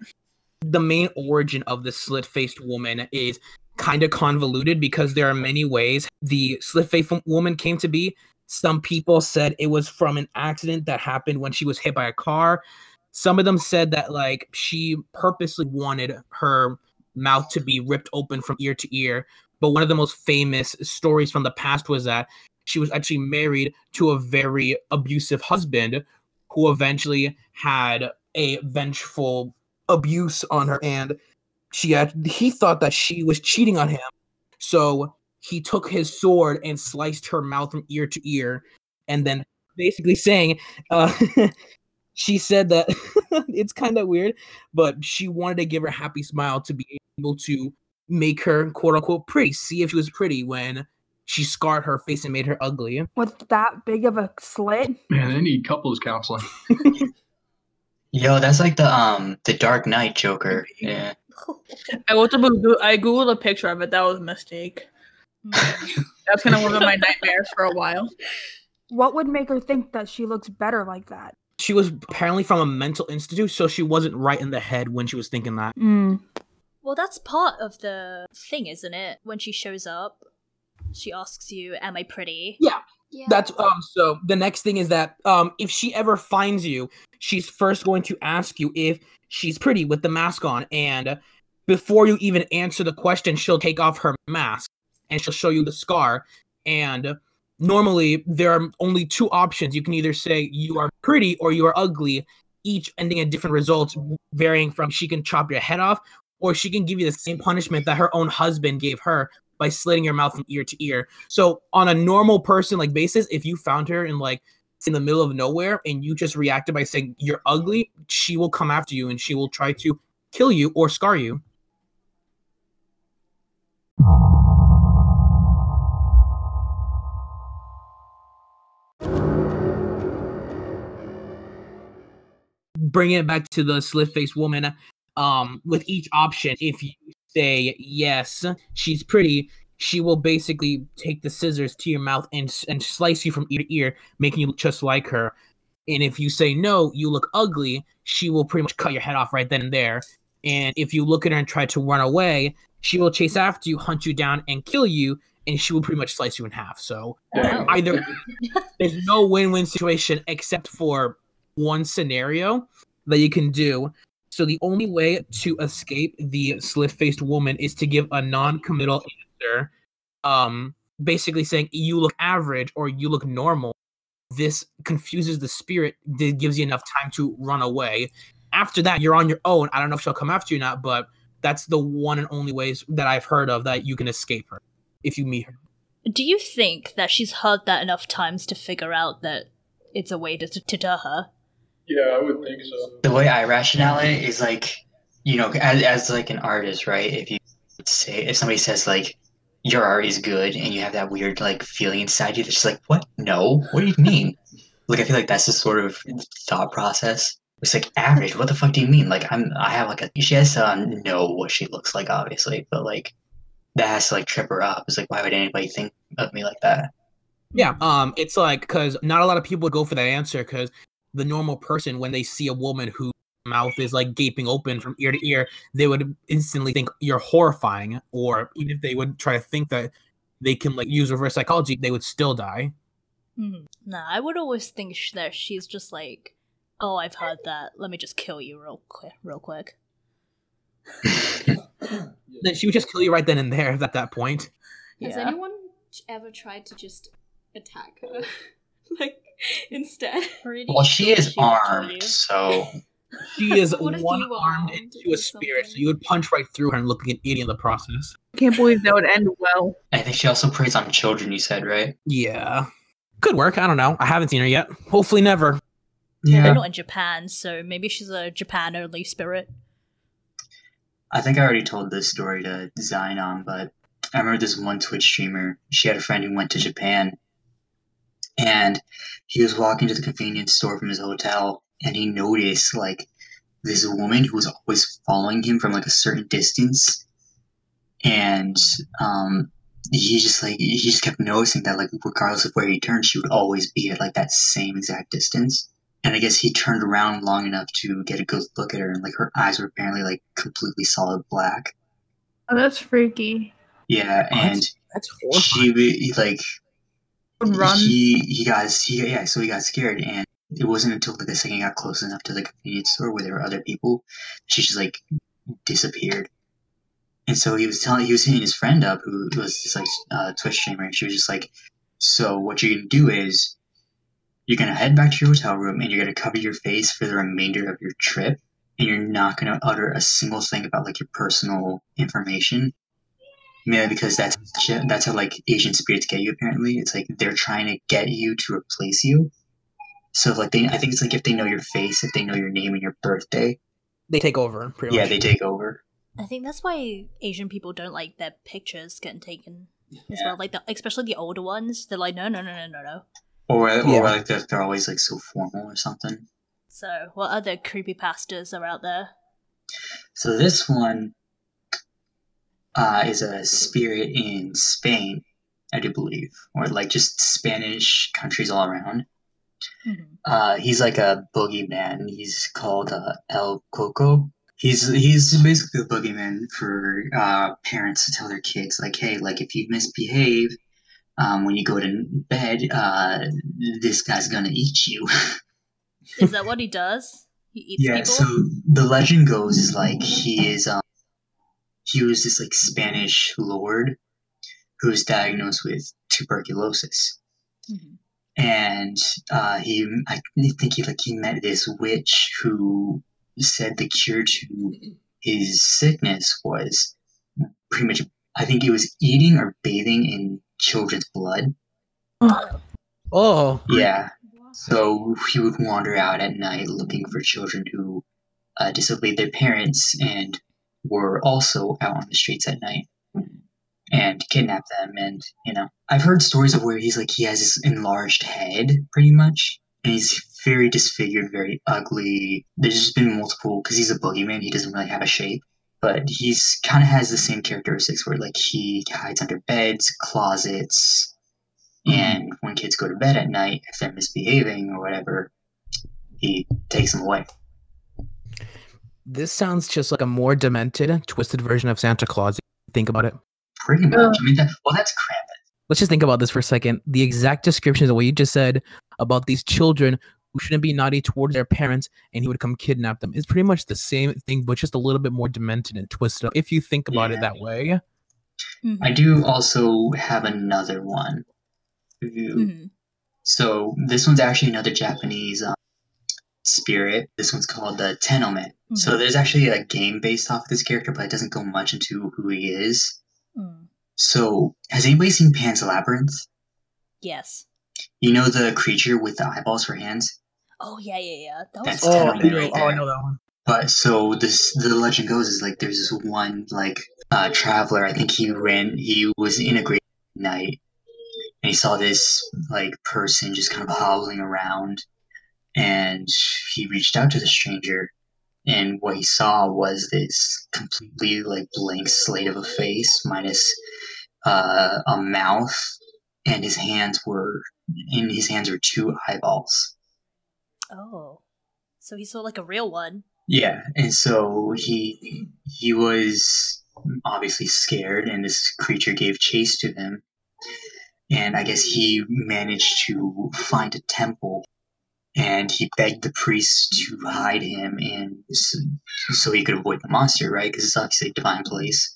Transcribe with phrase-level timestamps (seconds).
[0.64, 3.38] the main origin of the slit faced woman is
[3.76, 8.16] kind of convoluted because there are many ways the slit faced woman came to be.
[8.46, 12.06] Some people said it was from an accident that happened when she was hit by
[12.08, 12.62] a car.
[13.12, 16.78] Some of them said that like she purposely wanted her
[17.14, 19.26] mouth to be ripped open from ear to ear.
[19.66, 22.28] But one of the most famous stories from the past was that
[22.66, 26.04] she was actually married to a very abusive husband
[26.52, 29.56] who eventually had a vengeful
[29.88, 30.78] abuse on her.
[30.84, 31.18] And
[31.72, 33.98] she had he thought that she was cheating on him.
[34.60, 38.62] So he took his sword and sliced her mouth from ear to ear
[39.08, 39.44] and then
[39.76, 40.60] basically saying
[40.92, 41.12] uh
[42.14, 42.86] she said that
[43.48, 44.34] it's kind of weird
[44.72, 46.86] but she wanted to give her happy smile to be
[47.18, 47.72] able to
[48.08, 50.86] make her quote unquote pretty see if she was pretty when
[51.24, 54.94] she scarred her face and made her ugly With that big of a slit?
[55.10, 56.42] Man, they need couples counseling.
[58.12, 60.66] Yo, that's like the um the Dark Knight Joker.
[60.80, 61.14] Yeah.
[62.08, 63.90] I went to Google, I googled a picture of it.
[63.90, 64.86] That was a mistake.
[65.44, 68.08] That's gonna one of my nightmares for a while.
[68.88, 71.34] What would make her think that she looks better like that?
[71.58, 75.06] she was apparently from a mental institute so she wasn't right in the head when
[75.06, 76.20] she was thinking that Mm.
[76.86, 79.18] Well, that's part of the thing, isn't it?
[79.24, 80.22] When she shows up,
[80.92, 82.78] she asks you, "Am I pretty?" yeah
[83.10, 83.26] Yeah.
[83.28, 86.88] That's um so the next thing is that um if she ever finds you,
[87.18, 91.18] she's first going to ask you if she's pretty with the mask on and
[91.66, 94.70] before you even answer the question, she'll take off her mask
[95.10, 96.24] and she'll show you the scar
[96.66, 97.16] and
[97.58, 99.74] normally there are only two options.
[99.74, 102.24] You can either say you are pretty or you are ugly,
[102.62, 103.96] each ending in different results
[104.34, 106.00] varying from she can chop your head off
[106.40, 109.68] or she can give you the same punishment that her own husband gave her by
[109.68, 111.08] slitting your mouth from ear to ear.
[111.28, 114.42] So on a normal person like basis, if you found her in like
[114.86, 118.50] in the middle of nowhere and you just reacted by saying you're ugly, she will
[118.50, 119.98] come after you and she will try to
[120.32, 121.40] kill you or scar you.
[132.78, 134.72] Bringing it back to the slit faced woman,
[135.16, 136.90] um, with each option, if you
[137.28, 138.44] say yes,
[138.74, 143.32] she's pretty, she will basically take the scissors to your mouth and and slice you
[143.32, 145.34] from ear to ear, making you look just like her.
[145.88, 149.14] And if you say no, you look ugly, she will pretty much cut your head
[149.14, 150.02] off right then and there.
[150.44, 153.68] And if you look at her and try to run away, she will chase after
[153.68, 155.18] you, hunt you down, and kill you.
[155.46, 156.78] And she will pretty much slice you in half.
[156.78, 157.68] So Damn.
[157.70, 158.04] either
[158.80, 161.18] there's no win-win situation except for
[161.54, 162.66] one scenario
[163.06, 163.92] that you can do.
[164.36, 169.02] So the only way to escape the slit-faced woman is to give a non-committal
[169.40, 169.70] answer,
[170.24, 173.74] um, basically saying you look average or you look normal.
[174.36, 175.94] This confuses the spirit.
[176.18, 178.10] Gives you enough time to run away.
[178.52, 179.70] After that, you're on your own.
[179.72, 181.08] I don't know if she'll come after you or not, but
[181.40, 184.60] that's the one and only ways that I've heard of that you can escape her
[185.02, 185.58] if you meet her.
[186.04, 189.44] Do you think that she's heard that enough times to figure out that
[189.94, 191.30] it's a way to deter her?
[191.88, 192.98] Yeah, I would think so.
[193.02, 194.76] The way I rationale it is like,
[195.24, 197.12] you know, as, as like an artist, right?
[197.12, 197.38] If you
[197.84, 199.16] say, if somebody says like,
[199.62, 202.64] your art is good, and you have that weird like feeling inside you that's just
[202.64, 203.04] like, what?
[203.18, 204.36] No, what do you mean?
[204.88, 205.98] like, I feel like that's the sort of
[206.48, 207.36] thought process.
[207.62, 208.36] It's like average.
[208.36, 209.08] What the fuck do you mean?
[209.08, 210.10] Like, I'm, I have like a.
[210.20, 213.12] She has to um, know what she looks like, obviously, but like,
[213.74, 214.84] that has to like trip her up.
[214.86, 216.90] It's like, why would anybody think of me like that?
[217.52, 220.44] Yeah, um, it's like because not a lot of people would go for that answer
[220.44, 220.70] because
[221.16, 223.12] the normal person, when they see a woman whose
[223.46, 228.00] mouth is like gaping open from ear to ear, they would instantly think you're horrifying,
[228.12, 229.90] or even if they would try to think that
[230.40, 232.72] they can like use reverse psychology, they would still die.
[233.38, 233.66] Mhm.
[233.84, 236.34] Nah, I would always think sh- that she's just like,
[236.80, 237.72] oh, I've heard that.
[237.76, 239.78] Let me just kill you real quick, real quick.
[242.42, 244.50] Then she would just kill you right then and there at that point.
[245.00, 245.28] Has Yeah.
[245.28, 245.52] anyone
[246.08, 247.08] ever tried to just
[247.54, 248.22] attack her?
[249.00, 249.22] like,
[249.70, 250.22] instead?
[250.42, 252.68] Pretty well, she is would armed, so
[253.36, 256.76] She is one armed armed into a spirit, so you would punch right through her
[256.76, 258.14] and look like an idiot in the process.
[258.34, 259.76] I can't believe that would end well.
[259.92, 261.32] I think she also preys on children.
[261.32, 261.96] You said right?
[262.04, 262.66] Yeah,
[263.20, 263.58] could work.
[263.58, 263.96] I don't know.
[263.98, 264.68] I haven't seen her yet.
[264.90, 265.58] Hopefully, never.
[266.24, 266.42] Yeah.
[266.42, 269.48] they're not in Japan, so maybe she's a Japan only spirit.
[271.12, 273.72] I think I already told this story to Zion, but
[274.12, 275.58] I remember this one Twitch streamer.
[275.70, 277.16] She had a friend who went to Japan,
[278.38, 278.80] and
[279.26, 283.08] he was walking to the convenience store from his hotel, and he noticed like
[283.64, 287.06] this woman who was always following him from like a certain distance,
[288.04, 288.56] and
[289.00, 289.50] um,
[289.92, 293.18] he just like he just kept noticing that like regardless of where he turned, she
[293.18, 295.68] would always be at like that same exact distance.
[296.04, 298.92] And I guess he turned around long enough to get a good look at her,
[298.92, 301.74] and like her eyes were apparently like completely solid black.
[302.48, 303.52] Oh, that's freaky.
[303.88, 304.62] Yeah, Oh, and
[304.94, 305.74] That's horrifying.
[305.76, 306.44] she he, like Would
[307.40, 307.76] run.
[307.78, 311.34] he he got he yeah, so he got scared, and it wasn't until like the
[311.34, 314.04] second he got close enough to the convenience store where there were other people,
[314.46, 315.02] she just like
[315.64, 316.28] disappeared.
[317.28, 319.86] And so he was telling he was hitting his friend up, who was this like
[320.10, 320.84] uh, Twitch streamer.
[320.84, 321.50] and She was just like,
[321.98, 323.56] "So what you're gonna do is
[324.46, 327.06] you're gonna head back to your hotel room and you're gonna cover your face for
[327.06, 328.38] the remainder of your trip,
[328.78, 332.72] and you're not gonna utter a single thing about like your personal information."
[333.66, 334.36] Yeah, because that's
[334.86, 336.30] that's how like Asian spirits get you.
[336.32, 339.30] Apparently, it's like they're trying to get you to replace you.
[340.12, 342.34] So like they, I think it's like if they know your face, if they know
[342.34, 343.58] your name and your birthday,
[344.08, 344.70] They take over.
[344.70, 345.10] Pretty yeah, much.
[345.10, 345.82] they take over.
[346.18, 349.66] I think that's why Asian people don't like their pictures getting taken
[350.10, 350.36] as well.
[350.38, 353.02] Like the, especially the older ones, they're like, no, no, no, no, no, no.
[353.48, 354.00] Or, or Yeah.
[354.00, 356.26] like they're, they're always like so formal or something.
[356.68, 359.10] So, what other creepypastas are out there?
[360.14, 361.14] So this one
[362.76, 365.22] uh, is a spirit in Spain,
[365.72, 369.06] I do believe, or like just Spanish countries all around.
[369.86, 370.18] Mhm.
[370.24, 372.08] Uh, he's like a boogeyman.
[372.08, 374.30] He's called uh, El Coco.
[374.56, 379.40] He's he's basically a boogeyman for uh, parents to tell their kids like, hey, like
[379.40, 380.50] if you misbehave
[381.18, 383.24] um, when you go to bed, uh,
[383.80, 385.06] this guy's gonna eat you.
[386.20, 387.26] Is that what he does?
[387.52, 387.96] He eats yeah.
[387.96, 388.12] people.
[388.12, 388.24] So
[388.70, 390.82] the legend goes is like he is um
[391.86, 393.96] he was this like Spanish lord
[394.80, 397.18] who was diagnosed with tuberculosis.
[397.70, 397.98] Mhm.
[398.36, 398.96] and
[399.30, 400.20] uh, he I
[400.58, 403.02] think he like he met this witch who
[403.38, 404.80] said the cure to
[405.20, 406.94] his sickness was
[407.70, 408.02] pretty much
[408.36, 411.54] I think it was eating or bathing in children's blood.
[413.12, 414.10] Oh, Yeah.
[414.52, 418.04] So he would wander out at night looking for children who
[418.58, 420.40] uh, disobeyed their parents and
[420.88, 423.38] were also out on the streets at night mm-hmm.
[423.92, 424.92] and kidnap them.
[424.96, 428.70] And, you know, I've heard stories of where he's like, he has this enlarged head
[428.92, 429.60] pretty much.
[429.84, 432.46] And he's very disfigured, very ugly.
[432.56, 435.42] There's just been multiple, because he's a boogeyman, he doesn't really have a shape.
[435.82, 441.14] But he's kind of has the same characteristics where, like, he hides under beds, closets,
[441.86, 442.00] mm-hmm.
[442.00, 445.30] and when kids go to bed at night, if they're misbehaving or whatever,
[446.18, 447.26] he takes them away.
[449.06, 452.38] This sounds just like a more demented, twisted version of Santa Claus.
[452.74, 453.14] Think about it.
[453.60, 454.16] Pretty much.
[454.20, 455.32] I mean, that, well, that's Krampus.
[455.68, 456.80] Let's just think about this for a second.
[456.86, 458.62] The exact descriptions of what you just said
[458.98, 459.98] about these children
[460.32, 463.42] who shouldn't be naughty towards their parents and he would come kidnap them is pretty
[463.44, 466.52] much the same thing, but just a little bit more demented and twisted up if
[466.52, 467.16] you think about Yeah.
[467.16, 467.80] it that way.
[468.64, 468.78] Mhm.
[468.82, 471.24] I do also have another one.
[472.04, 472.08] Ooh.
[472.36, 472.70] Mhm.
[473.22, 475.54] So this one's actually another Japanese um,
[476.46, 477.10] spirit.
[477.16, 478.52] This one's called the Tenome.
[478.74, 478.98] So Mhm.
[478.98, 482.10] there's actually a game based off of this character, but it doesn't go much into
[482.16, 483.00] who he is.
[483.36, 483.66] Mm.
[483.96, 486.12] So has anybody seen Pan's Labyrinth?
[487.00, 487.46] Yes.
[488.00, 490.20] You know the creature with the eyeballs for hands?
[490.60, 491.42] Oh yeah, yeah, yeah.
[491.54, 492.36] That That's Oh, Tenement creepy.
[492.36, 493.18] right oh, I know that one.
[493.44, 497.84] But so this the legend goes is like there's this one like uh traveler.
[497.84, 498.76] I think he ran.
[498.76, 499.82] He was in a great
[500.16, 500.60] night,
[501.42, 504.84] and he saw this like person just kind of hobbling around,
[505.56, 506.06] and
[506.54, 507.90] he reached out to the stranger,
[508.46, 513.52] and what he saw was this completely like blank slate of a face minus
[514.24, 515.56] uh, a mouth,
[516.26, 517.42] and his hands were
[517.92, 519.76] in his hands were two eyeballs.
[520.70, 521.20] Oh,
[521.80, 523.04] so he saw like a real one.
[523.26, 526.62] Yeah, and so he he was
[527.04, 530.02] obviously scared, and this creature gave chase to him.
[531.10, 534.44] And I guess he managed to find a temple,
[535.16, 538.58] and he begged the priest to hide him, and so,
[539.10, 540.52] so he could avoid the monster, right?
[540.52, 541.94] Because it's obviously a divine place.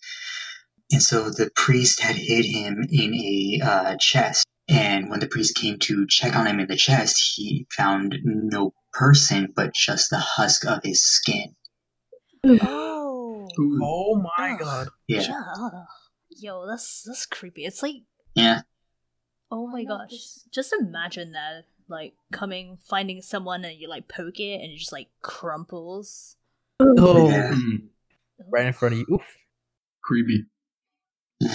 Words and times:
And 0.93 1.03
so 1.03 1.31
the 1.31 1.51
priest 1.55 2.01
had 2.01 2.17
hid 2.17 2.45
him 2.47 2.85
in 2.91 3.15
a 3.15 3.61
uh, 3.65 3.97
chest. 4.01 4.45
And 4.69 5.09
when 5.11 5.21
the 5.21 5.27
priest 5.29 5.57
came 5.57 5.79
to 5.81 6.07
check 6.09 6.35
on 6.37 6.47
him 6.47 6.59
in 6.61 6.67
the 6.69 6.77
chest, 6.77 7.35
he 7.37 7.67
found 7.77 8.17
no 8.25 8.73
person, 8.93 9.53
but 9.55 9.75
just 9.75 10.11
the 10.11 10.19
husk 10.19 10.65
of 10.67 10.81
his 10.83 11.01
skin. 11.01 11.55
Oh, 12.45 13.49
Ooh. 13.59 13.81
Oh 13.83 14.17
my 14.37 14.53
Ugh. 14.53 14.59
god. 14.61 14.89
Yeah. 15.07 15.23
yeah. 15.29 15.71
Yo, 16.31 16.67
that's 16.67 17.03
that's 17.07 17.27
creepy. 17.27 17.65
It's 17.65 17.83
like, 17.83 17.97
Yeah. 18.35 18.63
oh 19.51 19.67
my 19.67 19.85
gosh, 19.85 20.11
just- 20.11 20.51
just 20.53 20.73
imagine 20.73 21.33
that. 21.33 21.65
Like 21.91 22.15
coming, 22.33 22.79
finding 22.89 23.21
someone, 23.21 23.65
and 23.65 23.77
you 23.79 23.89
like 23.89 24.09
poke 24.09 24.39
it, 24.41 24.61
and 24.63 24.71
it 24.73 24.79
just 24.79 24.93
like 24.93 25.09
crumples. 25.23 26.37
Oh, 26.81 27.29
Yeah. 27.29 27.55
Right 28.49 28.67
in 28.67 28.73
front 28.73 28.95
of 28.95 29.01
you. 29.01 29.07
Oof, 29.13 29.37
creepy. 30.03 30.47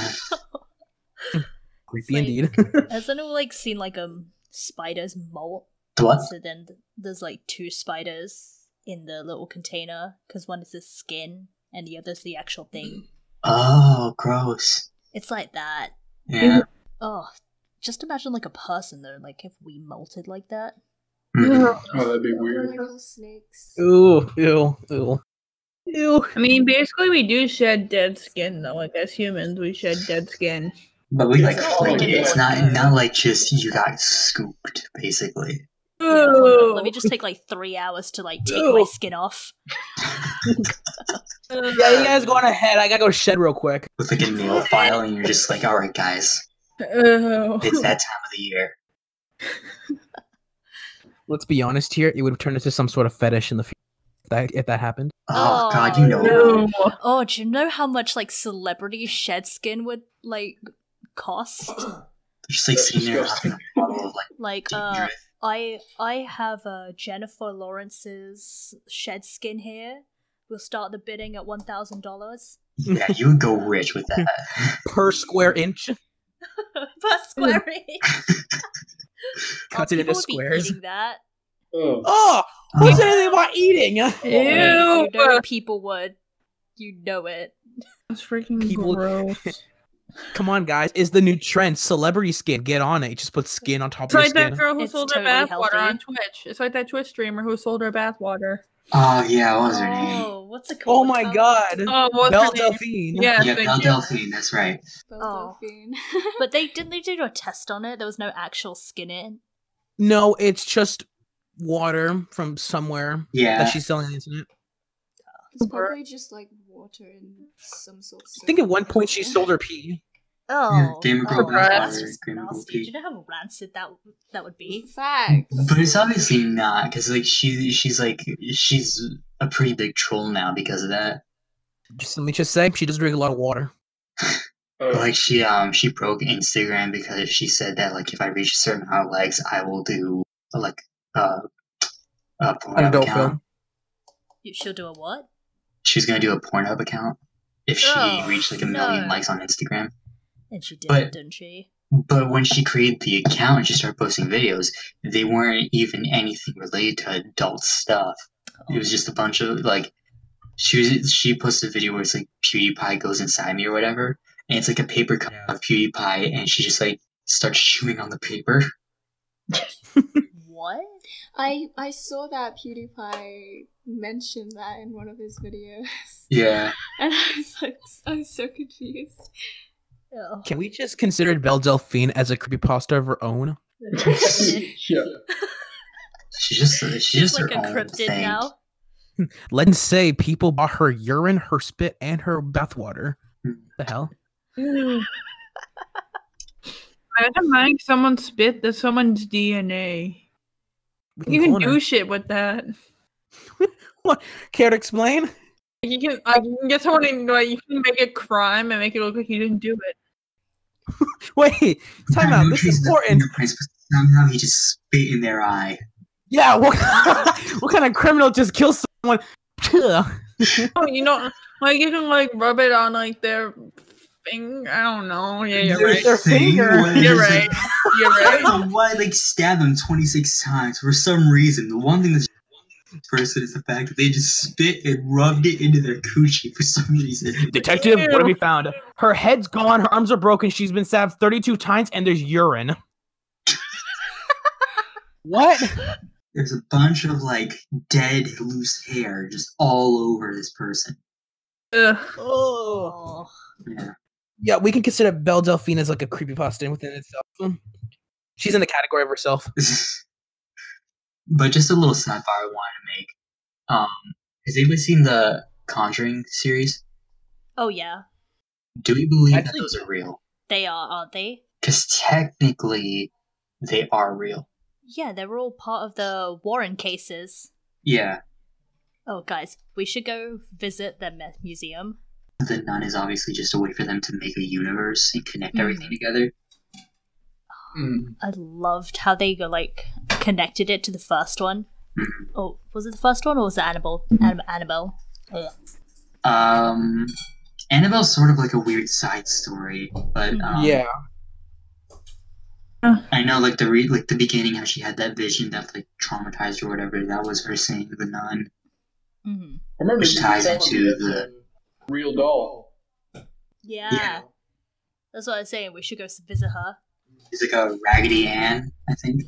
creepy 1.87 2.13
like- 2.13 2.27
indeed. 2.27 2.49
Has 2.91 3.09
anyone 3.09 3.33
like 3.33 3.53
seen 3.53 3.77
like 3.77 3.97
um 3.97 4.27
spiders 4.51 5.15
molt? 5.31 5.67
What? 5.99 6.21
So 6.21 6.39
then 6.43 6.65
there's 6.97 7.21
like 7.21 7.41
two 7.47 7.71
spiders 7.71 8.67
in 8.85 9.05
the 9.05 9.23
little 9.23 9.47
container 9.47 10.15
because 10.27 10.47
one 10.47 10.61
is 10.61 10.71
the 10.71 10.81
skin 10.81 11.47
and 11.73 11.87
the 11.87 11.97
other's 11.97 12.21
the 12.21 12.35
actual 12.35 12.65
thing. 12.65 13.07
Oh, 13.43 14.13
gross. 14.17 14.89
It's 15.13 15.31
like 15.31 15.53
that. 15.53 15.91
Yeah. 16.27 16.61
Oh, 16.99 17.27
just 17.85 18.03
imagine 18.03 18.33
like 18.33 18.45
a 18.45 18.49
person 18.49 19.01
though. 19.01 19.17
Like 19.21 19.45
if 19.45 19.53
we 19.63 19.79
molted 19.79 20.27
like 20.27 20.47
that. 20.49 20.73
Mhm. 21.37 21.79
Oh, 21.93 22.05
that'd 22.05 22.23
be 22.23 22.33
weird. 22.33 22.75
snakes. 22.99 23.73
Ooh, 23.79 24.29
ew, 24.37 24.77
ew, 24.89 25.19
ew. 25.85 26.25
I 26.35 26.39
mean, 26.39 26.63
basically, 26.65 27.09
we 27.09 27.23
do 27.23 27.47
shed 27.47 27.89
dead 27.89 28.17
skin, 28.17 28.61
though. 28.61 28.75
Like, 28.75 28.95
as 28.95 29.11
humans, 29.11 29.59
we 29.59 29.73
shed 29.73 29.97
dead 30.07 30.29
skin. 30.29 30.71
But 31.11 31.27
we 31.27 31.41
like, 31.43 31.57
It's 31.57 31.81
like 31.81 32.01
it's 32.01 32.35
not 32.37 32.71
not 32.71 32.93
like 32.93 33.13
just 33.13 33.51
you 33.51 33.71
got 33.71 33.99
scooped, 33.99 34.89
basically. 34.95 35.67
Yeah, 36.01 36.25
hold 36.29 36.35
Ooh. 36.35 36.69
on, 36.69 36.75
Let 36.75 36.83
me 36.85 36.91
just 36.91 37.09
take 37.09 37.21
like 37.23 37.41
three 37.49 37.75
hours 37.77 38.11
to 38.11 38.23
like 38.23 38.43
take 38.45 38.63
my 38.63 38.85
skin 38.85 39.13
off. 39.13 39.51
Yeah, 41.51 41.61
you 41.99 42.03
guys 42.03 42.25
go 42.25 42.35
on 42.35 42.43
ahead. 42.43 42.79
I 42.79 42.87
gotta 42.89 42.99
go 43.05 43.11
shed 43.11 43.37
real 43.37 43.53
quick. 43.53 43.87
With 43.99 44.09
like 44.11 44.21
a 44.21 44.31
nail 44.31 44.61
file, 44.61 45.01
and 45.01 45.15
you're 45.15 45.23
just 45.23 45.47
like, 45.49 45.63
all 45.63 45.77
right, 45.77 45.93
guys, 45.93 46.41
Ooh. 46.81 47.59
it's 47.63 47.81
that 47.81 47.99
time 47.99 48.21
of 48.23 48.31
the 48.35 48.41
year. 48.41 48.77
Let's 51.27 51.45
be 51.45 51.61
honest 51.61 51.93
here. 51.93 52.11
It 52.15 52.21
would 52.21 52.39
turn 52.39 52.53
into 52.53 52.69
some 52.71 52.87
sort 52.87 53.05
of 53.07 53.13
fetish 53.13 53.51
in 53.51 53.57
the 53.57 53.63
future 53.63 53.73
if 54.23 54.29
that, 54.29 54.51
if 54.53 54.65
that 54.67 54.79
happened. 54.79 55.11
Oh, 55.29 55.69
Oh, 55.69 55.71
God, 55.73 55.97
you 55.97 56.07
know. 56.07 56.21
No. 56.21 56.67
Oh, 57.01 57.23
do 57.23 57.41
you 57.41 57.49
know 57.49 57.69
how 57.69 57.87
much 57.87 58.15
like 58.15 58.29
celebrity 58.31 59.05
shed 59.07 59.47
skin 59.47 59.85
would 59.85 60.01
like 60.23 60.57
cost? 61.15 61.71
Just 62.49 62.67
like 62.67 62.77
sitting 62.77 63.11
there 63.11 63.25
having 63.25 63.53
a 63.53 63.57
bottle 63.75 64.07
of 64.09 64.13
like 64.15 64.27
Like 64.37 64.67
uh. 64.71 65.07
I 65.41 65.79
I 65.99 66.25
have 66.29 66.61
uh 66.65 66.87
Jennifer 66.95 67.51
Lawrence's 67.51 68.73
shed 68.87 69.25
skin 69.25 69.59
here. 69.59 70.01
We'll 70.49 70.59
start 70.59 70.91
the 70.91 70.99
bidding 70.99 71.35
at 71.35 71.45
one 71.47 71.59
thousand 71.59 72.01
dollars 72.03 72.59
Yeah, 72.77 73.07
you 73.15 73.27
would 73.29 73.39
go 73.39 73.55
rich 73.55 73.93
with 73.95 74.05
that. 74.07 74.27
Per 74.85 75.11
square 75.11 75.53
inch, 75.53 75.89
per 76.75 76.87
hmm. 77.01 77.23
square 77.29 77.65
inch. 77.67 78.01
cuts 79.71 79.91
Oh, 79.91 79.95
it 79.95 79.99
into 79.99 80.03
people 80.05 80.13
would 80.15 80.25
be 80.27 80.33
squares. 80.33 80.73
that. 80.81 81.15
Oh, 81.73 82.01
Oh, 82.05 82.43
oh. 82.75 82.79
who 82.79 82.91
said 82.95 83.07
anything 83.07 83.27
about 83.27 83.55
eating? 83.55 83.95
You 84.23 84.31
Ew. 84.31 85.09
know 85.13 85.41
people 85.41 85.81
would. 85.81 86.15
You 86.77 86.95
know 87.05 87.25
it. 87.25 87.53
That's 88.09 88.21
freaking 88.25 88.61
People- 88.61 88.95
gross. 88.95 89.37
Come 90.33 90.47
on, 90.47 90.63
guys. 90.63 90.91
Is 90.95 91.11
the 91.11 91.19
new 91.19 91.35
trend 91.35 91.77
celebrity 91.77 92.31
skin? 92.31 92.61
Get 92.61 92.81
on 92.81 93.03
it. 93.03 93.15
Just 93.17 93.33
put 93.33 93.49
skin 93.49 93.81
on 93.81 93.89
top 93.89 94.05
It's 94.05 94.13
of 94.13 94.21
your 94.21 94.29
skin. 94.29 94.37
It's 94.43 94.49
like 94.51 94.57
that 94.57 94.57
girl 94.63 94.73
who 94.75 94.83
It's 94.83 94.91
sold 94.93 95.11
her 95.13 95.21
bathwater 95.21 95.73
on 95.73 95.97
Twitch. 95.97 96.43
It's 96.45 96.59
like 96.61 96.71
that 96.71 96.87
Twitch 96.87 97.07
streamer 97.07 97.43
who 97.43 97.57
sold 97.57 97.81
her 97.81 97.91
bathwater. 97.91 98.59
Oh 98.93 99.23
yeah, 99.27 99.57
what 99.57 99.69
was 99.69 99.79
her 99.79 99.89
name? 99.89 100.21
Oh, 100.23 100.45
what's 100.47 100.69
it 100.71 100.77
oh 100.81 100.83
called? 100.83 101.07
Oh 101.07 101.09
my 101.09 101.33
god. 101.33 101.81
Oh, 101.87 102.09
what's 102.11 102.31
Belle 102.31 102.43
her 102.43 102.51
name? 102.53 102.71
Delphine. 102.71 103.15
Yeah, 103.21 103.41
Yeah, 103.43 103.55
thank 103.55 103.67
Belle 103.67 103.77
you. 103.77 103.83
Delphine. 103.83 104.29
That's 104.29 104.53
right. 104.53 104.79
Belle 105.09 105.19
Oh. 105.21 105.57
Delphine. 105.61 105.93
But 106.39 106.51
they 106.51 106.67
didn't 106.67 106.91
they 106.91 107.01
do 107.01 107.23
a 107.23 107.29
test 107.29 107.71
on 107.71 107.83
it. 107.85 107.97
There 107.97 108.05
was 108.05 108.19
no 108.19 108.31
actual 108.35 108.75
skin 108.75 109.09
in. 109.09 109.39
No, 109.97 110.35
it's 110.35 110.65
just 110.65 111.05
water 111.57 112.25
from 112.31 112.57
somewhere 112.57 113.25
Yeah. 113.31 113.57
that 113.59 113.69
she's 113.69 113.85
selling 113.85 114.05
on 114.05 114.11
the 114.11 114.15
internet. 114.17 114.45
It's 115.53 115.67
probably 115.67 116.03
just 116.03 116.31
like 116.33 116.49
water 116.67 117.05
and 117.05 117.33
some 117.57 118.01
sort 118.01 118.23
of. 118.23 118.27
I 118.43 118.45
think 118.45 118.59
at 118.59 118.67
one 118.67 118.83
point 118.85 119.09
she 119.09 119.23
sold 119.23 119.49
her 119.49 119.57
pee. 119.57 120.01
Oh, 120.47 120.99
Gamer 121.01 121.23
oh 121.29 121.35
Girl 121.43 121.49
Bath 121.51 121.69
that's 121.69 121.95
Water, 121.95 122.05
just 122.07 122.23
Gamer 122.23 122.41
Girl 122.41 122.49
nasty. 122.53 122.71
Pee. 122.71 122.79
Do 122.79 122.85
you 122.85 122.91
know 122.93 123.01
how 123.01 123.25
rancid 123.27 123.71
that 123.73 123.89
that 124.31 124.43
would 124.43 124.57
be? 124.57 124.85
Facts. 124.95 125.47
But 125.67 125.79
it's 125.79 125.95
obviously 125.95 126.43
not 126.43 126.85
because 126.91 127.09
like 127.09 127.25
she 127.25 127.71
she's 127.71 127.99
like 127.99 128.21
she's 128.51 129.01
a 129.41 129.47
pretty 129.47 129.73
big 129.73 129.95
troll 129.95 130.29
now 130.29 130.53
because 130.53 130.83
of 130.83 130.89
that. 130.89 131.23
Just 131.97 132.17
let 132.17 132.23
me 132.25 132.31
just 132.31 132.51
say, 132.51 132.69
she 132.75 132.85
does 132.85 132.97
drink 132.97 133.15
a 133.15 133.19
lot 133.19 133.31
of 133.31 133.37
water. 133.37 133.71
oh. 134.79 134.89
Like 134.91 135.15
she 135.15 135.43
um 135.43 135.71
she 135.73 135.89
broke 135.89 136.21
Instagram 136.21 136.91
because 136.91 137.29
she 137.29 137.47
said 137.47 137.77
that 137.77 137.93
like 137.93 138.13
if 138.13 138.21
I 138.21 138.27
reach 138.27 138.53
a 138.53 138.57
certain 138.57 138.83
amount 138.83 139.07
of 139.07 139.11
likes, 139.11 139.41
I 139.51 139.63
will 139.63 139.83
do 139.83 140.21
like 140.53 140.81
uh 141.15 141.39
a 142.41 142.49
An 142.49 142.55
Pornhub 142.55 142.87
adult 142.89 143.03
account. 143.05 143.41
film. 144.43 144.53
She'll 144.53 144.73
do 144.73 144.85
a 144.85 144.93
what? 144.93 145.27
She's 145.81 146.05
gonna 146.05 146.19
do 146.19 146.33
a 146.33 146.39
Pornhub 146.39 146.79
account 146.79 147.17
if 147.65 147.79
she 147.79 147.89
Oh, 147.95 148.25
reached 148.27 148.51
like 148.51 148.61
a 148.61 148.65
million 148.67 149.03
no. 149.03 149.07
likes 149.07 149.29
on 149.29 149.39
Instagram. 149.39 149.89
And 150.51 150.63
she 150.63 150.75
did, 150.75 150.87
But- 150.87 151.11
didn't 151.11 151.33
she? 151.33 151.69
But 151.91 152.31
when 152.31 152.43
she 152.43 152.63
created 152.63 153.01
the 153.01 153.17
account 153.17 153.59
and 153.59 153.67
she 153.67 153.73
started 153.73 153.97
posting 153.97 154.25
videos, 154.25 154.71
they 155.03 155.23
weren't 155.23 155.69
even 155.71 156.03
anything 156.11 156.55
related 156.57 156.97
to 156.99 157.11
adult 157.11 157.61
stuff. 157.63 158.15
It 158.69 158.73
oh. 158.73 158.77
was 158.77 158.89
just 158.89 159.07
a 159.07 159.13
bunch 159.13 159.39
of 159.39 159.59
like 159.59 159.93
she 160.55 160.79
was 160.79 161.11
she 161.11 161.37
posted 161.37 161.69
a 161.69 161.71
video 161.71 161.93
where 161.93 162.01
it's 162.01 162.15
like 162.15 162.27
PewDiePie 162.43 162.99
goes 162.99 163.21
inside 163.21 163.55
me 163.55 163.65
or 163.65 163.71
whatever, 163.71 164.17
and 164.49 164.57
it's 164.57 164.67
like 164.67 164.79
a 164.79 164.83
paper 164.83 165.17
cut 165.17 165.33
of 165.47 165.61
PewDiePie, 165.61 166.35
and 166.35 166.49
she 166.49 166.63
just 166.63 166.81
like 166.81 166.99
starts 167.25 167.61
chewing 167.61 167.99
on 167.99 168.09
the 168.09 168.19
paper. 168.19 168.63
What? 170.55 170.79
I 171.35 171.67
I 171.77 171.91
saw 171.91 172.29
that 172.31 172.57
PewDiePie 172.57 173.67
mentioned 173.85 174.53
that 174.55 174.79
in 174.81 174.93
one 174.93 175.09
of 175.09 175.17
his 175.17 175.37
videos, 175.37 175.87
Yeah, 176.29 176.71
and 176.99 177.13
I 177.13 177.33
was 177.35 177.55
like, 177.61 177.77
I 178.07 178.15
was 178.15 178.33
so 178.33 178.47
confused. 178.47 179.29
Can 180.45 180.57
we 180.57 180.69
just 180.69 180.97
consider 180.97 181.37
Belle 181.39 181.59
Delphine 181.59 182.11
as 182.11 182.31
a 182.31 182.37
creepypasta 182.37 182.97
of 182.97 183.05
her 183.07 183.23
own? 183.23 183.57
yeah. 183.81 184.99
Uh, 184.99 185.35
she's 186.39 186.57
just 186.57 186.79
she's, 186.79 187.03
She's 187.03 187.21
just 187.21 187.41
like 187.41 187.51
her 187.53 187.59
a 187.61 187.67
own 187.67 187.73
cryptid 187.75 188.07
thing. 188.07 188.21
now. 188.21 188.53
Let's 189.51 189.77
say 189.79 190.11
people 190.13 190.51
bought 190.51 190.71
her 190.71 190.89
urine, 190.91 191.37
her 191.37 191.59
spit, 191.59 191.97
and 192.01 192.21
her 192.21 192.41
bathwater. 192.41 193.15
The 193.43 193.83
hell? 193.87 194.09
Ew. 194.57 195.01
Imagine 197.19 197.51
buying 197.51 197.77
someone's 197.79 198.25
spit 198.25 198.61
that's 198.61 198.77
someone's 198.79 199.25
DNA. 199.25 200.21
We 201.25 201.33
You 201.35 201.41
can 201.41 201.51
clone 201.51 201.61
her. 201.61 201.69
do 201.71 201.79
shit 201.79 202.07
with 202.07 202.27
that. 202.27 202.65
What? 204.01 204.21
Care 204.51 204.69
to 204.69 204.75
explain? 204.75 205.29
You 205.81 205.97
can, 205.99 206.19
like, 206.27 206.43
you 206.43 206.55
can 206.59 206.67
get 206.67 206.83
someone 206.83 207.05
in, 207.05 207.25
like, 207.25 207.49
you 207.49 207.57
can 207.67 207.81
make 207.81 207.99
a 207.99 208.05
crime 208.05 208.71
and 208.71 208.79
make 208.79 208.95
it 208.95 209.01
look 209.01 209.15
like 209.15 209.27
you 209.29 209.39
didn't 209.39 209.57
do 209.57 209.73
it. 209.73 209.95
Wait, 211.35 211.81
time 212.13 212.33
out. 212.33 212.49
This 212.49 212.65
is 212.65 212.81
the 212.81 212.89
important. 212.89 213.23
Somehow 213.91 214.27
he 214.27 214.37
just 214.37 214.55
spit 214.71 215.11
in 215.11 215.21
their 215.21 215.41
eye. 215.41 215.77
Yeah, 216.29 216.55
what, 216.55 216.75
what 217.59 217.71
kind 217.71 217.85
of 217.85 217.93
criminal 217.93 218.29
just 218.31 218.53
kills 218.53 218.83
someone? 219.03 219.19
Oh, 220.75 220.85
you 220.87 221.01
know, 221.01 221.31
like 221.61 221.79
you 221.79 221.89
can 221.91 222.09
like 222.09 222.29
rub 222.33 222.59
it 222.59 222.73
on 222.73 222.91
like 222.91 223.21
their 223.21 223.53
finger. 224.29 224.69
I 224.69 224.83
don't 224.83 225.07
know. 225.07 225.43
Yeah, 225.43 225.59
you're 225.59 225.77
Their 225.77 225.87
right. 225.87 226.03
Their 226.03 226.17
finger. 226.17 226.93
You're 226.93 227.17
right. 227.17 227.47
like, 227.47 227.51
You're 228.01 228.11
I 228.11 228.23
right. 228.25 228.41
don't 228.41 228.61
know 228.61 228.67
why 228.67 228.91
like 228.93 229.13
stab 229.13 229.59
them 229.59 229.75
26 229.87 230.43
times 230.43 230.79
for 230.79 230.91
some 230.91 231.29
reason. 231.29 231.69
The 231.69 231.77
one 231.77 232.03
thing 232.03 232.11
that's 232.11 232.27
person 233.09 233.43
is 233.43 233.53
the 233.53 233.61
fact 233.63 233.89
that 233.89 233.97
they 233.97 234.09
just 234.09 234.41
spit 234.41 234.83
and 234.85 234.99
rubbed 235.03 235.45
it 235.45 235.61
into 235.61 235.81
their 235.81 236.01
coochie 236.01 236.53
for 236.53 236.63
some 236.63 236.85
reason. 236.91 237.33
Detective, 237.51 237.99
what 237.99 238.13
have 238.13 238.25
we 238.25 238.33
found? 238.33 238.69
Her 238.97 239.13
head's 239.13 239.47
gone, 239.47 239.81
her 239.81 239.93
arms 239.93 240.11
are 240.11 240.17
broken, 240.17 240.49
she's 240.49 240.71
been 240.71 240.85
stabbed 240.85 241.13
32 241.19 241.57
times, 241.57 241.89
and 241.93 242.05
there's 242.05 242.23
urine. 242.23 242.75
what? 245.23 245.61
There's 246.33 246.53
a 246.53 246.61
bunch 246.69 247.05
of 247.05 247.21
like 247.21 247.53
dead 247.89 248.27
loose 248.39 248.85
hair 248.87 249.27
just 249.29 249.53
all 249.57 249.99
over 249.99 250.33
this 250.35 250.51
person. 250.51 250.97
Ugh. 251.73 251.97
Oh. 252.17 253.27
Oh. 253.27 253.29
Yeah. 253.67 253.89
Yeah, 254.41 254.57
we 254.57 254.71
can 254.71 254.83
consider 254.83 255.11
Belle 255.11 255.41
Delphine 255.41 255.79
as 255.79 255.89
like 255.89 256.01
a 256.01 256.07
creepypasta 256.07 256.69
within 256.69 256.91
itself. 256.91 257.57
She's 258.35 258.53
in 258.53 258.59
the 258.59 258.67
category 258.67 259.01
of 259.03 259.09
herself. 259.09 259.49
but 261.27 261.51
just 261.51 261.71
a 261.71 261.75
little 261.75 261.95
sidebar 261.95 262.23
I 262.27 262.45
wanted 262.45 262.79
to 262.81 262.99
make. 262.99 263.07
Um, 263.69 263.87
has 264.45 264.55
anybody 264.57 264.77
seen 264.77 265.03
the 265.03 265.45
Conjuring 265.67 266.23
series? 266.27 266.83
Oh 267.57 267.69
yeah, 267.69 268.01
Do 268.81 268.93
we 268.93 269.07
believe 269.07 269.33
that 269.45 269.53
those 269.57 269.75
are 269.75 269.85
real? 269.87 270.21
they 270.49 270.65
are, 270.67 270.87
aren't 270.89 271.11
they? 271.13 271.41
Because 271.61 271.87
technically, 271.87 273.11
they 273.61 273.87
are 273.91 274.15
real. 274.15 274.47
Yeah, 274.85 275.13
they're 275.13 275.37
all 275.39 275.51
part 275.51 275.89
of 275.89 275.95
the 275.95 276.37
Warren 276.43 276.75
cases. 276.75 277.51
Yeah. 277.83 278.19
Oh, 279.07 279.21
guys, 279.21 279.57
we 279.75 279.85
should 279.85 280.05
go 280.05 280.39
visit 280.55 280.99
the 280.99 281.09
me- 281.11 281.33
museum. 281.41 281.97
The 282.39 282.61
nun 282.61 282.83
is 282.83 282.93
obviously 282.93 283.33
just 283.33 283.55
a 283.55 283.59
way 283.59 283.71
for 283.73 283.83
them 283.83 284.01
to 284.01 284.13
make 284.19 284.37
a 284.37 284.43
universe 284.45 285.11
and 285.15 285.25
connect 285.25 285.55
Mhm. 285.55 285.59
everything 285.61 285.89
together. 285.89 286.31
Mm. 287.77 288.15
I 288.21 288.31
loved 288.35 288.97
how 288.97 289.15
they 289.15 289.35
go 289.35 289.47
like 289.47 289.85
connected 290.25 290.69
it 290.69 290.83
to 290.83 290.91
the 290.91 290.99
first 290.99 291.39
one. 291.39 291.65
Mhm. 291.97 292.05
Oh, 292.35 292.59
was 292.73 292.85
it 292.85 292.91
the 292.91 292.97
first 293.07 293.25
one 293.25 293.37
or 293.37 293.43
was 293.45 293.57
it 293.57 293.63
Annabelle? 293.63 294.05
Annab- 294.11 294.39
Annabelle. 294.47 294.97
Um, 296.23 297.05
Annabelle's 297.71 298.13
sort 298.13 298.29
of 298.31 298.37
like 298.37 298.53
a 298.53 298.59
weird 298.59 298.89
side 298.89 299.27
story, 299.27 299.91
but 300.13 300.33
Mhm. 300.33 300.43
um, 300.43 300.63
yeah. 300.65 300.87
I 303.11 303.23
know 303.23 303.39
like 303.39 303.57
the 303.57 303.67
re- 303.69 303.87
like 303.87 304.07
the 304.07 304.15
beginning 304.15 304.53
how 304.55 304.63
she 304.63 304.79
had 304.81 304.97
that 304.97 305.17
vision 305.17 305.49
that 305.51 305.73
like 305.73 305.87
traumatized 306.03 306.61
her 306.61 306.67
or 306.67 306.69
whatever. 306.69 307.03
That 307.03 307.23
was 307.25 307.43
her 307.45 307.55
seeing 307.55 307.89
the 307.89 308.05
nun. 308.05 308.49
mm-hmm. 309.25 309.55
I 309.79 309.83
remember 309.83 310.01
Which 310.01 310.19
ties 310.19 310.45
into 310.45 310.95
the- 311.03 311.33
real 311.89 312.13
doll. 312.13 312.73
Yeah. 313.63 313.89
Yeah. 313.91 314.21
That's 315.13 315.25
what 315.27 315.37
I 315.37 315.39
was 315.39 315.49
saying. 315.49 315.73
We 315.73 315.81
should 315.81 315.97
go 315.97 316.07
visit 316.27 316.49
her. 316.49 316.77
She's 317.31 317.41
like 317.41 317.53
a 317.53 317.75
Raggedy 317.87 318.27
Ann, 318.27 318.71
I 318.89 318.93
think. 318.95 319.23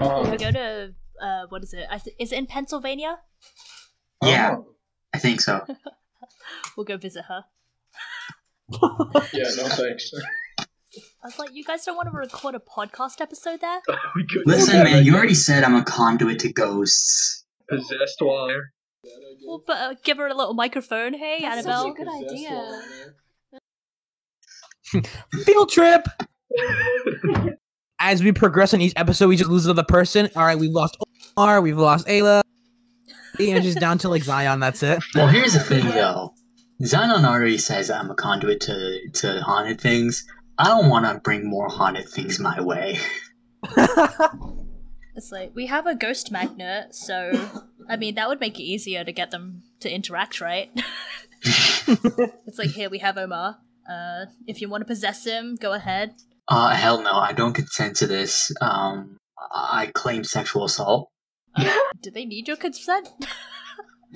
Oh. 0.00 0.30
We 0.30 0.36
go 0.36 0.50
to 0.50 0.94
uh, 1.22 1.46
what 1.48 1.62
is 1.62 1.72
it? 1.72 1.86
I 1.90 1.98
th- 1.98 2.16
is 2.18 2.32
it 2.32 2.38
in 2.38 2.46
Pennsylvania? 2.46 3.18
Yeah, 4.22 4.56
Oh. 4.58 4.66
I 5.14 5.18
think 5.18 5.40
so. 5.40 5.64
We'll 6.76 6.84
go 6.84 6.96
visit 6.96 7.24
her. 7.24 7.44
Yeah, 8.70 8.78
no 9.56 9.68
thanks. 9.68 10.12
I 10.14 11.26
was 11.26 11.38
like, 11.38 11.50
you 11.54 11.64
guys 11.64 11.84
don't 11.84 11.96
want 11.96 12.08
to 12.10 12.16
record 12.16 12.54
a 12.54 12.58
podcast 12.60 13.20
episode 13.20 13.60
there? 13.60 13.80
Listen, 14.46 14.84
man, 14.84 15.04
you 15.04 15.14
already 15.16 15.34
said 15.34 15.64
I'm 15.64 15.74
a 15.74 15.82
conduit 15.84 16.38
to 16.40 16.52
ghosts. 16.52 17.44
possessed 17.68 18.16
while 18.20 18.46
there. 18.48 18.72
Well, 19.46 19.62
but 19.66 19.76
uh, 19.76 19.94
give 20.04 20.18
her 20.18 20.26
a 20.28 20.34
little 20.34 20.54
microphone. 20.54 21.14
Hey, 21.14 21.38
Annabelle. 21.44 21.94
That's 21.94 21.98
such 21.98 22.00
a 22.00 22.04
good 22.04 22.08
idea. 24.92 25.42
Field 25.44 25.70
trip! 25.70 26.06
As 27.98 28.22
we 28.22 28.32
progress 28.32 28.74
on 28.74 28.80
each 28.80 28.92
episode, 28.96 29.28
we 29.28 29.36
just 29.36 29.50
lose 29.50 29.64
another 29.64 29.84
person. 29.84 30.28
All 30.36 30.44
right, 30.44 30.58
we've 30.58 30.70
lost 30.70 30.96
Omar, 31.36 31.60
we've 31.60 31.78
lost 31.78 32.06
Ayla. 32.06 32.42
And 33.38 33.62
just 33.62 33.78
down 33.78 33.98
to 33.98 34.08
like 34.08 34.22
Zion, 34.22 34.60
that's 34.60 34.82
it. 34.82 35.02
Well, 35.14 35.28
here's 35.28 35.52
the 35.52 35.60
thing, 35.60 35.86
though. 35.86 36.34
Xenon 36.82 37.24
already 37.24 37.58
says 37.58 37.90
I'm 37.90 38.10
a 38.10 38.14
conduit 38.14 38.60
to, 38.62 39.08
to 39.08 39.40
haunted 39.40 39.80
things. 39.80 40.26
I 40.58 40.68
don't 40.68 40.88
want 40.88 41.06
to 41.06 41.20
bring 41.20 41.48
more 41.48 41.68
haunted 41.68 42.08
things 42.08 42.38
my 42.38 42.60
way. 42.60 42.98
It's 45.16 45.32
like 45.32 45.52
we 45.54 45.66
have 45.66 45.86
a 45.86 45.94
ghost 45.94 46.30
magnet, 46.30 46.94
so 46.94 47.32
I 47.88 47.96
mean 47.96 48.16
that 48.16 48.28
would 48.28 48.38
make 48.38 48.60
it 48.60 48.64
easier 48.64 49.02
to 49.02 49.12
get 49.12 49.30
them 49.30 49.62
to 49.80 49.92
interact, 49.92 50.42
right? 50.42 50.70
it's 51.42 52.58
like 52.58 52.70
here 52.70 52.90
we 52.90 52.98
have 52.98 53.16
Omar. 53.16 53.56
Uh, 53.90 54.26
if 54.46 54.60
you 54.60 54.68
want 54.68 54.82
to 54.82 54.84
possess 54.84 55.24
him, 55.24 55.56
go 55.56 55.72
ahead. 55.72 56.16
Uh, 56.48 56.70
hell 56.70 57.02
no, 57.02 57.12
I 57.12 57.32
don't 57.32 57.54
consent 57.54 57.96
to 57.96 58.06
this. 58.06 58.52
Um, 58.60 59.18
I 59.52 59.90
claim 59.94 60.24
sexual 60.24 60.64
assault. 60.64 61.10
Do 62.00 62.10
they 62.10 62.24
need 62.24 62.46
your 62.46 62.56
consent? 62.56 63.08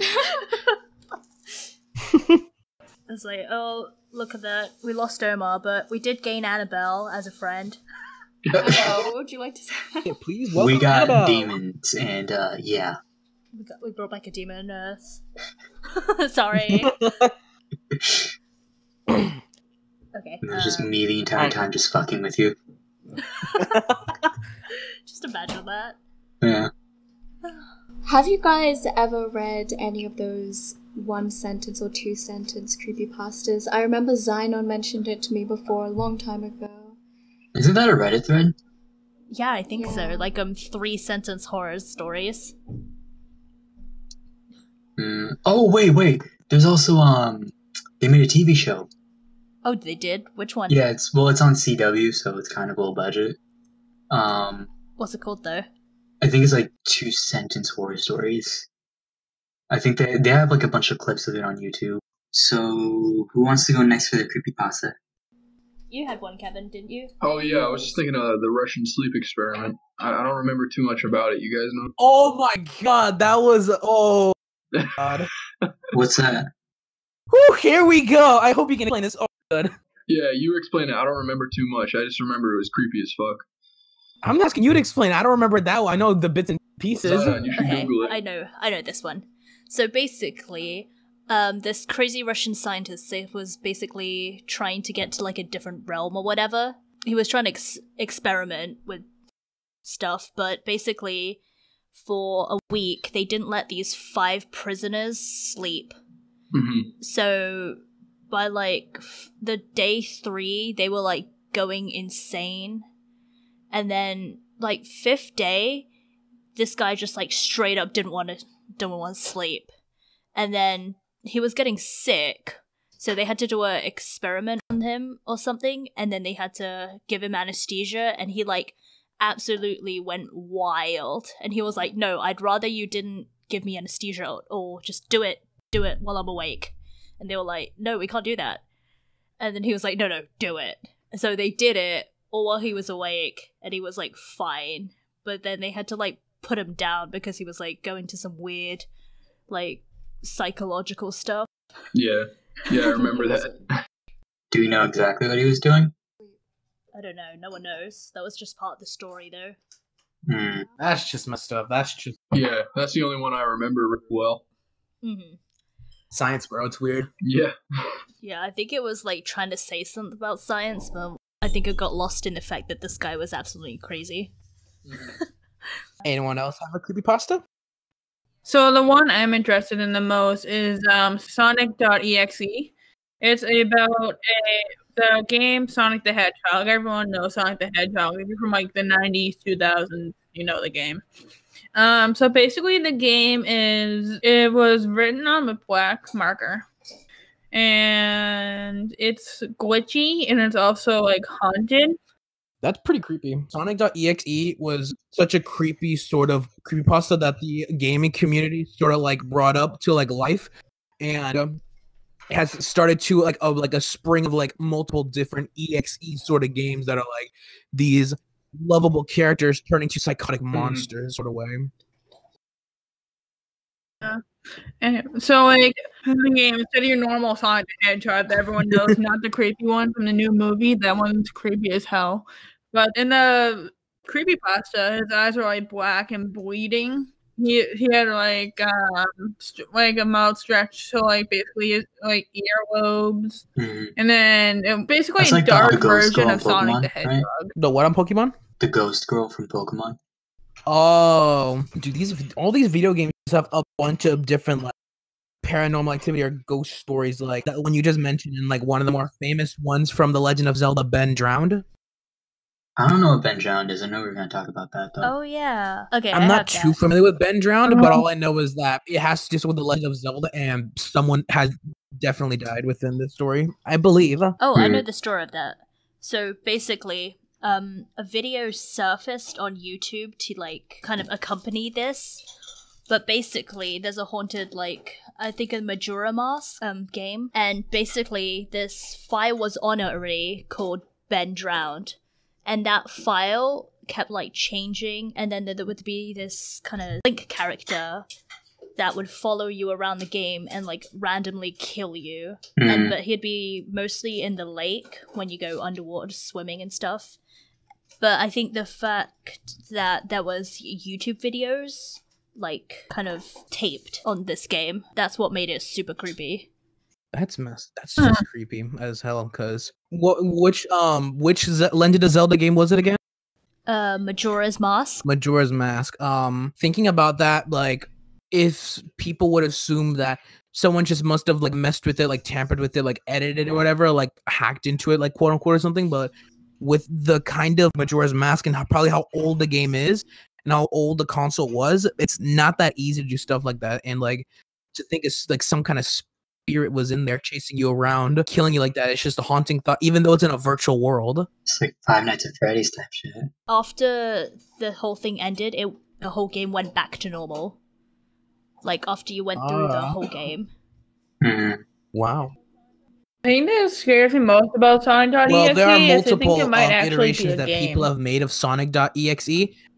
it's 2.13 3.25
like, 3.25 3.47
oh, 3.51 3.89
look 4.13 4.35
at 4.35 4.43
that. 4.43 4.71
We 4.85 4.93
lost 4.93 5.23
Omar, 5.23 5.61
but 5.61 5.91
we 5.91 5.99
did 5.99 6.23
gain 6.23 6.45
Annabelle 6.45 7.09
as 7.09 7.27
a 7.27 7.33
friend. 7.33 7.77
Annabelle, 8.55 9.03
what 9.05 9.15
would 9.15 9.33
you 9.33 9.41
like 9.41 9.55
to 9.57 9.63
say? 9.63 9.75
Yeah, 10.05 10.13
please 10.21 10.55
welcome 10.55 10.75
we 10.75 10.81
got 10.81 11.11
Annabelle. 11.11 11.27
demons, 11.27 11.95
and 11.95 12.31
uh, 12.31 12.57
yeah. 12.59 12.97
We, 13.57 13.65
got, 13.65 13.79
we 13.83 13.91
brought 13.91 14.11
back 14.11 14.29
a 14.29 14.31
demon 14.31 14.69
nurse. 14.69 15.23
Sorry. 16.29 16.85
Okay. 20.17 20.39
It 20.43 20.51
was 20.51 20.65
just 20.65 20.81
uh, 20.81 20.85
me 20.85 21.07
the 21.07 21.21
entire 21.21 21.47
I- 21.47 21.51
time 21.51 21.71
just 21.73 21.93
fucking 21.93 22.23
with 22.23 22.39
you. 22.39 22.57
just 25.07 25.25
imagine 25.25 25.65
that. 25.67 25.97
Yeah. 26.43 26.69
Have 28.07 28.27
you 28.27 28.39
guys 28.39 28.87
ever 28.97 29.29
read 29.29 29.73
any 29.79 30.05
of 30.05 30.17
those 30.17 30.77
one 30.95 31.31
sentence 31.31 31.81
or 31.81 31.89
two 31.89 32.15
sentence 32.15 32.77
creepy 32.77 33.07
creepypastas? 33.07 33.67
I 33.71 33.83
remember 33.83 34.13
Zynon 34.13 34.67
mentioned 34.67 35.07
it 35.07 35.23
to 35.23 35.33
me 35.35 35.45
before 35.45 35.87
a 35.87 35.91
long 35.91 36.19
time 36.19 36.45
ago. 36.45 36.71
Isn't 37.55 37.75
that 37.75 37.89
a 37.89 37.93
Reddit 37.93 38.27
thread? 38.27 38.55
Yeah, 39.31 39.53
I 39.53 39.63
think 39.63 39.87
so. 39.87 40.17
Like 40.19 40.39
um, 40.39 40.55
three 40.55 40.97
sentence 40.97 41.45
horror 41.45 41.79
stories. 41.79 42.55
Mm. 44.99 45.37
Oh, 45.45 45.71
wait, 45.71 45.91
wait. 45.91 46.23
There's 46.49 46.65
also, 46.65 46.97
um, 46.97 47.49
they 48.01 48.09
made 48.09 48.23
a 48.23 48.27
TV 48.27 48.57
show. 48.57 48.89
Oh, 49.65 49.75
they 49.75 49.95
did. 49.95 50.27
Which 50.35 50.57
one? 50.57 50.71
Yeah, 50.71 50.91
it's, 50.91 51.13
well, 51.15 51.29
it's 51.29 51.41
on 51.41 51.55
CW, 51.55 52.15
so 52.15 52.39
it's 52.39 52.49
kind 52.49 52.71
of 52.71 52.79
low 52.79 52.95
budget. 52.95 53.37
Um, 54.11 54.69
What's 54.97 55.15
it 55.15 55.21
called 55.21 55.45
though? 55.45 55.63
I 56.23 56.29
think 56.29 56.45
it's 56.45 56.53
like 56.53 56.73
two 56.87 57.11
sentence 57.11 57.71
horror 57.71 57.97
stories. 57.97 58.69
I 59.71 59.79
think 59.79 59.99
they 59.99 60.17
they 60.19 60.31
have 60.31 60.51
like 60.51 60.63
a 60.65 60.69
bunch 60.69 60.91
of 60.91 60.99
clips 60.99 61.29
of 61.29 61.35
it 61.35 61.45
on 61.45 61.57
YouTube. 61.57 61.99
So 62.33 62.57
who 63.33 63.45
wants 63.45 63.67
to 63.67 63.73
go 63.73 63.83
next 63.83 64.09
for 64.09 64.17
the 64.17 64.29
creepy 64.29 64.53
pasta? 64.53 64.93
You 65.89 66.07
had 66.07 66.21
one, 66.21 66.37
Kevin, 66.39 66.69
didn't 66.69 66.91
you? 66.91 67.09
Oh 67.23 67.39
yeah, 67.39 67.59
I 67.59 67.69
was 67.69 67.83
just 67.83 67.97
thinking 67.97 68.15
of 68.15 68.41
the 68.41 68.51
Russian 68.51 68.85
sleep 68.85 69.13
experiment. 69.15 69.77
I, 69.99 70.13
I 70.13 70.23
don't 70.23 70.37
remember 70.37 70.69
too 70.69 70.83
much 70.83 71.03
about 71.05 71.33
it. 71.33 71.41
You 71.41 71.57
guys 71.57 71.71
know? 71.73 71.93
Oh 71.99 72.35
my 72.37 72.65
god, 72.83 73.19
that 73.21 73.41
was 73.41 73.71
oh 73.83 74.33
god. 74.97 75.29
What's 75.95 76.17
that? 76.17 76.47
Whew, 77.31 77.57
here 77.61 77.85
we 77.87 78.05
go. 78.05 78.39
I 78.39 78.53
hope 78.53 78.71
you 78.71 78.77
can 78.77 78.89
explain 78.89 79.03
this. 79.03 79.17
Oh 79.19 79.27
good. 79.51 79.71
Yeah, 80.09 80.31
you 80.33 80.57
explain 80.57 80.89
it. 80.89 80.95
I 80.95 81.05
don't 81.05 81.19
remember 81.19 81.49
too 81.55 81.67
much. 81.69 81.95
I 81.95 82.05
just 82.05 82.21
remember 82.21 82.55
it 82.55 82.59
was 82.59 82.71
creepy 82.73 83.01
as 83.01 83.13
fuck. 83.17 83.45
I'm 84.23 84.41
asking 84.41 84.65
you 84.65 84.73
to 84.73 84.79
explain. 84.79 85.13
I 85.13 85.23
don't 85.23 85.33
remember 85.33 85.61
that 85.61 85.85
one. 85.85 85.93
I 85.93 85.97
know 85.97 86.15
the 86.15 86.29
bits 86.29 86.51
and 86.51 86.59
pieces. 86.79 87.23
Zion, 87.25 87.45
you 87.45 87.53
should 87.53 87.67
Okay, 87.67 87.83
Google 87.83 88.05
it. 88.05 88.11
I 88.13 88.21
know, 88.21 88.47
I 88.61 88.71
know 88.71 88.83
this 88.83 89.03
one. 89.03 89.25
So 89.69 89.87
basically, 89.87 90.89
um, 91.29 91.61
this 91.61 91.87
crazy 91.87 92.23
Russian 92.23 92.55
scientist 92.55 93.15
was 93.33 93.57
basically 93.57 94.43
trying 94.49 94.83
to 94.83 94.93
get 94.93 95.13
to 95.13 95.25
like 95.25 95.39
a 95.39 95.45
different 95.45 95.85
realm 95.87 96.17
or 96.17 96.25
whatever. 96.25 96.75
He 97.07 97.15
was 97.15 97.29
trying 97.29 97.45
to 97.45 97.51
ex- 97.51 97.79
experiment 97.99 98.79
with 98.87 99.03
stuff, 99.83 100.33
but 100.37 100.65
basically, 100.67 101.41
for 102.07 102.47
a 102.51 102.59
week, 102.71 103.11
they 103.15 103.25
didn't 103.25 103.49
let 103.49 103.69
these 103.69 103.95
five 103.95 104.51
prisoners 104.51 105.19
sleep. 105.21 105.95
hmm 106.53 106.81
So 107.01 107.77
by 108.31 108.49
like 108.49 108.97
f- 108.99 109.31
the 109.41 109.57
day 109.57 110.03
three, 110.03 110.75
they 110.77 110.89
were 110.89 111.01
like 111.01 111.27
going 111.53 111.91
insane, 111.91 112.83
and 113.73 113.91
then 113.91 114.41
like 114.59 114.85
fifth 114.85 115.35
day, 115.37 115.87
this 116.57 116.75
guy 116.75 116.95
just 116.95 117.17
like 117.17 117.33
straight 117.33 117.79
up 117.79 117.93
didn't 117.93 118.13
want 118.13 118.29
to 118.29 118.45
didn't 118.77 118.97
want 118.97 119.17
to 119.17 119.23
sleep, 119.23 119.71
and 120.35 120.55
then 120.55 120.95
he 121.23 121.41
was 121.41 121.55
getting 121.55 121.77
sick, 121.77 122.57
so 122.99 123.15
they 123.15 123.25
had 123.25 123.39
to 123.39 123.47
do 123.47 123.65
a 123.65 123.79
experiment 123.79 124.63
on 124.71 124.81
him 124.81 125.19
or 125.27 125.37
something, 125.37 125.89
and 125.97 126.13
then 126.13 126.23
they 126.23 126.35
had 126.35 126.55
to 126.55 127.01
give 127.09 127.23
him 127.23 127.35
anesthesia, 127.35 128.15
and 128.19 128.31
he 128.31 128.45
like 128.45 128.75
absolutely 129.21 130.01
went 130.01 130.29
wild. 130.33 131.29
And 131.41 131.53
he 131.53 131.63
was 131.63 131.77
like, 131.77 131.95
No, 131.95 132.21
I'd 132.21 132.41
rather 132.41 132.67
you 132.67 132.87
didn't 132.87 133.27
give 133.49 133.65
me 133.65 133.77
anesthesia 133.77 134.29
or, 134.29 134.43
or 134.51 134.81
just 134.81 135.09
do 135.09 135.23
it, 135.23 135.45
do 135.71 135.85
it 135.85 135.99
while 136.01 136.17
I'm 136.17 136.29
awake. 136.29 136.73
And 137.21 137.29
they 137.31 137.37
were 137.37 137.45
like, 137.45 137.73
No, 137.79 137.99
we 137.99 138.07
can't 138.07 138.25
do 138.25 138.37
that. 138.37 138.65
And 139.39 139.55
then 139.55 139.63
he 139.63 139.73
was 139.73 139.85
like, 139.85 139.99
No, 139.99 140.09
no, 140.09 140.23
do 140.39 140.57
it. 140.57 140.79
And 141.13 141.21
so 141.21 141.37
they 141.37 141.51
did 141.51 141.77
it 141.77 142.07
all 142.31 142.47
while 142.47 142.59
he 142.59 142.75
was 142.75 142.89
awake 142.89 143.53
and 143.63 143.75
he 143.75 143.81
was 143.81 143.99
like 143.99 144.17
fine. 144.17 144.91
But 145.25 145.43
then 145.43 145.61
they 145.61 145.71
had 145.71 145.89
to 145.89 145.97
like 145.97 146.19
put 146.43 146.59
him 146.59 146.73
down 146.73 147.11
because 147.11 147.39
he 147.39 147.45
was 147.45 147.61
like 147.61 147.83
going 147.83 148.07
to 148.09 148.17
some 148.17 148.39
weird 148.39 148.87
like 149.49 149.83
psychological 150.23 151.13
stuff. 151.13 151.47
Yeah, 151.95 152.25
yeah, 152.71 152.83
I 152.83 152.87
remember 152.89 153.29
that. 153.29 153.87
Do 154.51 154.61
we 154.61 154.69
know 154.69 154.85
exactly 154.85 155.29
what 155.29 155.39
he 155.39 155.45
was 155.45 155.61
doing? 155.61 155.93
I 156.97 157.01
don't 157.01 157.17
know. 157.17 157.31
No 157.39 157.51
one 157.51 157.63
knows. 157.63 158.11
That 158.15 158.23
was 158.25 158.37
just 158.37 158.57
part 158.57 158.75
of 158.75 158.81
the 158.81 158.87
story, 158.87 159.31
though. 159.31 159.55
Hmm. 160.29 160.63
That's 160.79 161.11
just 161.11 161.29
messed 161.29 161.53
up. 161.53 161.69
That's 161.71 161.95
just 161.95 162.19
Yeah, 162.33 162.63
that's 162.75 162.93
the 162.93 163.03
only 163.03 163.21
one 163.21 163.33
I 163.33 163.43
remember 163.43 163.83
really 163.89 164.05
well. 164.11 164.45
hmm 165.03 165.35
science, 166.11 166.47
bro. 166.47 166.67
It's 166.67 166.81
weird. 166.81 167.09
Yeah, 167.21 167.53
Yeah, 168.21 168.43
I 168.43 168.51
think 168.51 168.73
it 168.73 168.83
was 168.83 169.05
like 169.05 169.25
trying 169.25 169.51
to 169.51 169.57
say 169.57 169.85
something 169.85 170.17
about 170.17 170.41
science, 170.41 170.91
but 170.93 171.17
I 171.43 171.49
think 171.49 171.67
it 171.67 171.77
got 171.77 171.95
lost 171.95 172.27
in 172.27 172.35
the 172.35 172.41
fact 172.41 172.69
that 172.69 172.81
this 172.81 172.99
guy 172.99 173.17
was 173.17 173.33
absolutely 173.33 173.79
crazy. 173.79 174.33
Anyone 176.05 176.39
else 176.39 176.59
have 176.61 176.75
a 176.75 176.81
creepypasta? 176.81 177.43
So 178.43 178.73
the 178.73 178.83
one 178.83 179.11
I'm 179.11 179.35
interested 179.35 179.81
in 179.81 179.93
the 179.93 180.01
most 180.01 180.45
is 180.45 180.81
um, 180.91 181.19
Sonic.exe. 181.19 182.41
It's 183.21 183.43
about 183.43 184.15
a 184.15 184.17
the 184.97 185.25
game 185.29 185.69
Sonic 185.69 186.05
the 186.05 186.13
Hedgehog. 186.13 186.69
Everyone 186.69 187.11
knows 187.11 187.35
Sonic 187.35 187.59
the 187.59 187.71
Hedgehog. 187.75 188.15
If 188.19 188.29
you're 188.29 188.39
from 188.39 188.51
like 188.51 188.73
the 188.73 188.83
90s, 188.83 189.37
2000s, 189.47 190.13
you 190.33 190.45
know 190.45 190.61
the 190.61 190.71
game. 190.71 191.03
Um, 191.75 192.15
so 192.15 192.29
basically, 192.29 192.79
the 192.79 192.93
game 192.93 193.45
is 193.47 194.19
it 194.23 194.53
was 194.53 194.87
written 194.87 195.27
on 195.27 195.49
a 195.49 195.55
black 195.69 196.13
marker, 196.15 196.67
and 197.53 198.95
it's 198.99 199.43
glitchy 199.59 200.31
and 200.31 200.41
it's 200.41 200.57
also 200.57 201.03
like 201.03 201.23
haunted. 201.29 201.93
That's 202.63 202.79
pretty 202.85 203.01
creepy. 203.01 203.43
Sonic.exe 203.49 204.57
was 204.59 204.95
such 205.13 205.35
a 205.35 205.41
creepy 205.41 205.97
sort 205.97 206.31
of 206.31 206.49
creepypasta 206.69 207.19
that 207.21 207.41
the 207.41 207.67
gaming 207.79 208.13
community 208.13 208.67
sort 208.77 208.93
of 208.93 209.01
like 209.01 209.23
brought 209.23 209.57
up 209.57 209.81
to 209.81 209.95
like 209.95 210.11
life, 210.11 210.51
and 211.01 211.39
um, 211.39 211.61
has 212.31 212.53
started 212.65 213.01
to 213.01 213.23
like 213.23 213.39
a 213.41 213.51
like 213.51 213.75
a 213.75 213.81
spring 213.81 214.27
of 214.27 214.35
like 214.35 214.59
multiple 214.59 215.05
different 215.05 215.51
exe 215.73 215.99
sort 216.17 216.45
of 216.45 216.53
games 216.53 216.87
that 216.87 216.99
are 216.99 217.05
like 217.21 217.31
these 217.73 218.13
lovable 218.59 219.05
characters 219.05 219.61
turning 219.61 219.89
to 219.89 220.01
psychotic 220.01 220.41
mm-hmm. 220.41 220.55
monsters 220.55 221.17
sort 221.17 221.29
of 221.29 221.35
way. 221.35 221.47
Yeah. 224.03 224.19
And 224.81 225.23
so, 225.23 225.45
like, 225.45 225.75
in 226.07 226.17
the 226.17 226.31
game, 226.31 226.55
instead 226.55 226.83
of 226.83 226.89
your 226.89 226.97
normal 226.97 227.37
Sonic 227.37 227.67
the 227.67 227.89
Hedgehog 227.89 228.29
that 228.29 228.39
everyone 228.39 228.69
knows, 228.69 228.97
not 228.99 229.21
the 229.23 229.29
creepy 229.29 229.67
one 229.67 229.93
from 229.93 230.07
the 230.07 230.13
new 230.13 230.33
movie, 230.33 230.75
that 230.77 230.97
one's 230.97 231.31
creepy 231.31 231.71
as 231.71 231.85
hell. 231.85 232.25
But 232.73 232.91
in 232.97 233.11
the 233.11 233.71
creepy 234.07 234.37
pasta, 234.37 234.93
his 234.93 235.15
eyes 235.15 235.37
are 235.37 235.43
like 235.43 235.69
black 235.69 236.11
and 236.11 236.33
bleeding. 236.33 237.09
He 237.37 237.65
he 237.75 237.89
had 237.93 238.09
like 238.09 238.61
um 238.61 239.35
st- 239.39 239.73
like 239.75 239.99
a 239.99 240.05
mouth 240.05 240.37
stretched, 240.39 240.91
so 240.91 241.01
like 241.01 241.31
basically 241.31 241.71
his 241.71 241.85
like 242.03 242.29
earlobes, 242.75 243.45
Hmm. 243.57 243.85
and 243.97 244.11
then 244.11 244.63
it, 244.65 244.87
basically 244.87 245.21
That's 245.21 245.33
a 245.33 245.35
like 245.37 245.45
the- 245.47 245.51
dark 245.51 245.71
the 245.73 245.77
ghost 245.79 246.07
version 246.17 246.25
girl 246.25 246.35
of 246.35 246.43
Sonic 246.43 246.75
Pokemon, 246.75 247.03
the 247.05 247.09
right? 247.09 247.23
The 247.57 247.71
what 247.71 247.87
on 247.87 247.95
Pokemon? 247.95 248.33
The 248.59 248.69
ghost 248.69 249.07
girl 249.07 249.29
from 249.29 249.49
Pokemon. 249.49 249.97
Oh, 250.67 251.65
dude, 251.79 251.95
these 251.95 252.15
all 252.35 252.53
these 252.53 252.69
video 252.69 252.93
games 252.93 253.13
have 253.31 253.49
a 253.53 253.63
bunch 253.79 254.05
of 254.05 254.27
different 254.27 254.63
like 254.63 254.75
paranormal 255.45 255.95
activity 255.95 256.23
or 256.23 256.31
ghost 256.47 256.73
stories 256.79 257.21
like 257.21 257.45
that 257.47 257.61
one 257.63 257.73
you 257.75 257.83
just 257.83 257.99
mentioned 257.99 258.37
and 258.37 258.49
like 258.49 258.63
one 258.63 258.81
of 258.83 258.87
the 258.87 258.93
more 258.93 259.11
famous 259.21 259.57
ones 259.63 259.91
from 259.91 260.13
the 260.13 260.21
Legend 260.21 260.49
of 260.49 260.57
Zelda 260.57 260.85
Ben 260.85 261.15
Drowned. 261.15 261.65
I 262.81 262.89
don't 262.89 263.01
know 263.01 263.15
what 263.15 263.23
Ben 263.23 263.39
Drowned 263.39 263.71
is. 263.71 263.83
I 263.83 263.87
know 263.87 264.03
we 264.03 264.09
are 264.09 264.15
gonna 264.15 264.29
talk 264.29 264.49
about 264.49 264.73
that 264.73 264.93
though. 264.95 265.19
Oh 265.19 265.21
yeah. 265.23 265.87
Okay. 265.93 266.13
I'm 266.13 266.23
I 266.23 266.29
not 266.29 266.47
too 266.47 266.69
that. 266.69 266.79
familiar 266.79 267.03
with 267.03 267.19
Ben 267.19 267.41
Drowned, 267.41 267.81
but 267.81 267.93
all 267.93 268.09
I 268.09 268.15
know 268.15 268.39
is 268.39 268.55
that 268.55 268.83
it 268.87 269.01
has 269.01 269.29
to 269.29 269.39
do 269.39 269.49
with 269.49 269.57
the 269.57 269.65
Legend 269.65 269.87
of 269.87 269.97
Zelda 269.97 270.31
and 270.35 270.73
someone 270.77 271.25
has 271.31 271.57
definitely 271.99 272.39
died 272.39 272.65
within 272.65 272.99
this 272.99 273.13
story. 273.13 273.49
I 273.67 273.77
believe. 273.77 274.21
Oh, 274.23 274.57
I 274.57 274.69
know 274.69 274.83
the 274.83 274.93
story 274.93 275.23
of 275.23 275.33
that. 275.33 275.57
So 276.01 276.35
basically, 276.45 277.19
um, 277.43 277.87
a 277.97 278.05
video 278.05 278.51
surfaced 278.51 279.39
on 279.39 279.57
YouTube 279.57 280.17
to 280.19 280.35
like 280.39 280.81
kind 280.83 281.01
of 281.01 281.09
accompany 281.11 281.71
this. 281.71 282.25
But 282.89 283.07
basically, 283.07 283.79
there's 283.79 283.99
a 283.99 284.07
haunted 284.07 284.55
like 284.55 284.97
I 285.19 285.31
think 285.31 285.53
a 285.53 285.61
Majora 285.61 286.13
Mask 286.13 286.63
um 286.63 286.89
game, 286.91 287.31
and 287.35 287.71
basically 287.71 288.49
this 288.51 289.07
file 289.09 289.39
was 289.39 289.57
on 289.63 289.81
it 289.81 289.93
already 289.93 290.47
called 290.49 290.83
Ben 291.09 291.35
Drowned, 291.35 291.95
and 292.51 292.67
that 292.67 292.91
file 292.91 293.71
kept 293.87 294.11
like 294.11 294.33
changing, 294.35 295.13
and 295.17 295.31
then 295.31 295.45
there 295.45 295.65
would 295.65 295.85
be 295.85 296.13
this 296.13 296.61
kind 296.65 296.83
of 296.83 297.01
link 297.05 297.29
character 297.29 298.05
that 298.77 298.97
would 298.97 299.11
follow 299.11 299.47
you 299.47 299.71
around 299.71 299.99
the 299.99 300.07
game 300.07 300.49
and 300.51 300.65
like 300.65 300.87
randomly 300.95 301.53
kill 301.53 301.95
you 301.95 302.37
Hmm. 302.59 302.71
and 302.71 302.91
but 302.91 303.01
he'd 303.01 303.21
be 303.21 303.67
mostly 303.71 304.23
in 304.23 304.37
the 304.37 304.45
lake 304.45 304.99
when 305.15 305.29
you 305.29 305.39
go 305.39 305.61
underwater 305.61 306.13
swimming 306.13 306.63
and 306.63 306.73
stuff. 306.73 307.19
But 308.01 308.21
I 308.21 308.31
think 308.31 308.53
the 308.53 308.65
fact 308.65 309.71
that 309.71 310.09
there 310.09 310.23
was 310.23 310.63
YouTube 310.63 311.21
videos 311.21 312.01
like 312.37 312.87
kind 312.89 313.09
of 313.09 313.27
taped 313.51 314.01
on 314.07 314.25
this 314.25 314.47
game, 314.47 314.85
that's 314.95 315.19
what 315.19 315.33
made 315.33 315.51
it 315.51 315.63
super 315.63 315.93
creepy. 315.95 316.50
That's 317.13 317.39
mess. 317.39 317.71
That's 317.77 317.95
Huh. 317.97 318.09
just 318.09 318.25
creepy 318.27 318.65
as 318.79 319.01
hell. 319.01 319.29
Cause 319.29 319.73
what? 319.91 320.19
Which 320.21 320.67
um? 320.69 321.19
Which 321.19 321.45
Ze- 321.45 321.71
Legend 321.73 322.05
of 322.05 322.11
Zelda 322.11 322.37
game 322.37 322.55
was 322.55 322.71
it 322.73 322.79
again? 322.79 322.97
Uh 323.67 323.99
Majora's 323.99 324.61
Mask. 324.61 325.05
Majora's 325.05 325.53
Mask. 325.53 326.01
Um, 326.01 326.53
thinking 326.59 326.87
about 326.87 327.19
that, 327.19 327.51
like, 327.51 327.89
if 328.31 328.81
people 328.97 329.31
would 329.33 329.45
assume 329.45 329.95
that 329.95 330.21
someone 330.53 330.85
just 330.85 331.05
must 331.05 331.27
have 331.27 331.43
like 331.43 331.53
messed 331.55 331.85
with 331.87 331.99
it, 332.01 332.09
like 332.09 332.23
tampered 332.25 332.61
with 332.61 332.77
it, 332.77 332.85
like 332.85 333.01
edited 333.07 333.47
it 333.47 333.51
or 333.51 333.55
whatever, 333.55 333.91
like 333.91 334.11
hacked 334.29 334.67
into 334.67 334.93
it, 334.93 335.01
like 335.01 335.15
quote 335.15 335.33
unquote 335.33 335.57
or 335.57 335.59
something, 335.59 335.89
but 335.91 336.13
with 336.61 336.87
the 336.91 337.21
kind 337.23 337.59
of 337.61 337.71
Majora's 337.77 338.13
Mask 338.15 338.47
and 338.47 338.55
how, 338.55 338.65
probably 338.65 338.91
how 338.91 339.05
old 339.15 339.39
the 339.39 339.47
game 339.47 339.75
is 339.75 340.05
and 340.45 340.53
how 340.53 340.69
old 340.73 340.99
the 340.99 341.07
console 341.07 341.49
was, 341.49 341.91
it's 341.99 342.19
not 342.21 342.59
that 342.59 342.73
easy 342.77 343.03
to 343.03 343.09
do 343.09 343.17
stuff 343.17 343.45
like 343.45 343.61
that. 343.61 343.81
And 343.85 343.99
like 344.01 344.27
to 344.75 344.85
think 344.85 345.05
it's 345.05 345.29
like 345.31 345.43
some 345.43 345.63
kind 345.65 345.79
of 345.79 345.87
spirit 346.49 346.73
was 346.73 346.91
in 346.91 347.05
there 347.05 347.19
chasing 347.19 347.57
you 347.57 347.71
around, 347.71 348.23
killing 348.27 348.55
you 348.55 348.61
like 348.61 348.75
that. 348.75 348.91
It's 348.91 349.03
just 349.03 349.19
a 349.19 349.23
haunting 349.23 349.61
thought, 349.61 349.79
even 349.81 350.03
though 350.03 350.13
it's 350.15 350.23
in 350.23 350.31
a 350.31 350.37
virtual 350.39 350.81
world. 350.81 351.27
It's 351.43 351.61
like 351.61 351.77
Five 351.87 352.05
Nights 352.05 352.27
at 352.27 352.33
Freddy's 352.39 352.71
type 352.71 352.87
shit. 352.91 353.15
After 353.49 354.29
the 354.59 354.73
whole 354.73 354.97
thing 354.97 355.21
ended, 355.21 355.55
it 355.57 355.69
the 356.01 356.11
whole 356.11 356.29
game 356.29 356.51
went 356.53 356.75
back 356.75 356.97
to 356.99 357.11
normal. 357.11 357.59
Like 358.63 358.85
after 358.89 359.13
you 359.13 359.25
went 359.25 359.41
through 359.49 359.69
the 359.69 359.77
Ah. 359.79 359.91
whole 359.91 360.07
game. 360.09 360.49
Hmm. 361.23 361.51
Wow. 361.93 362.33
I 363.25 363.29
think 363.29 363.49
that 363.49 363.71
scares 363.71 364.15
me 364.15 364.21
most 364.21 364.49
about 364.57 364.83
Sonic.exe 364.85 365.31
Well, 365.31 365.55
there 365.55 365.69
are 365.69 365.77
is 365.77 365.83
I 365.83 366.01
think 366.01 366.07
multiple 366.07 366.41
it 366.41 366.49
might 366.49 366.65
um, 366.67 366.73
actually 366.73 366.95
iterations 366.95 367.37
that 367.37 367.47
game. 367.47 367.69
people 367.69 367.85
have 367.85 367.99
made 367.99 368.23
of 368.23 368.33
Sonic.exe, 368.33 369.29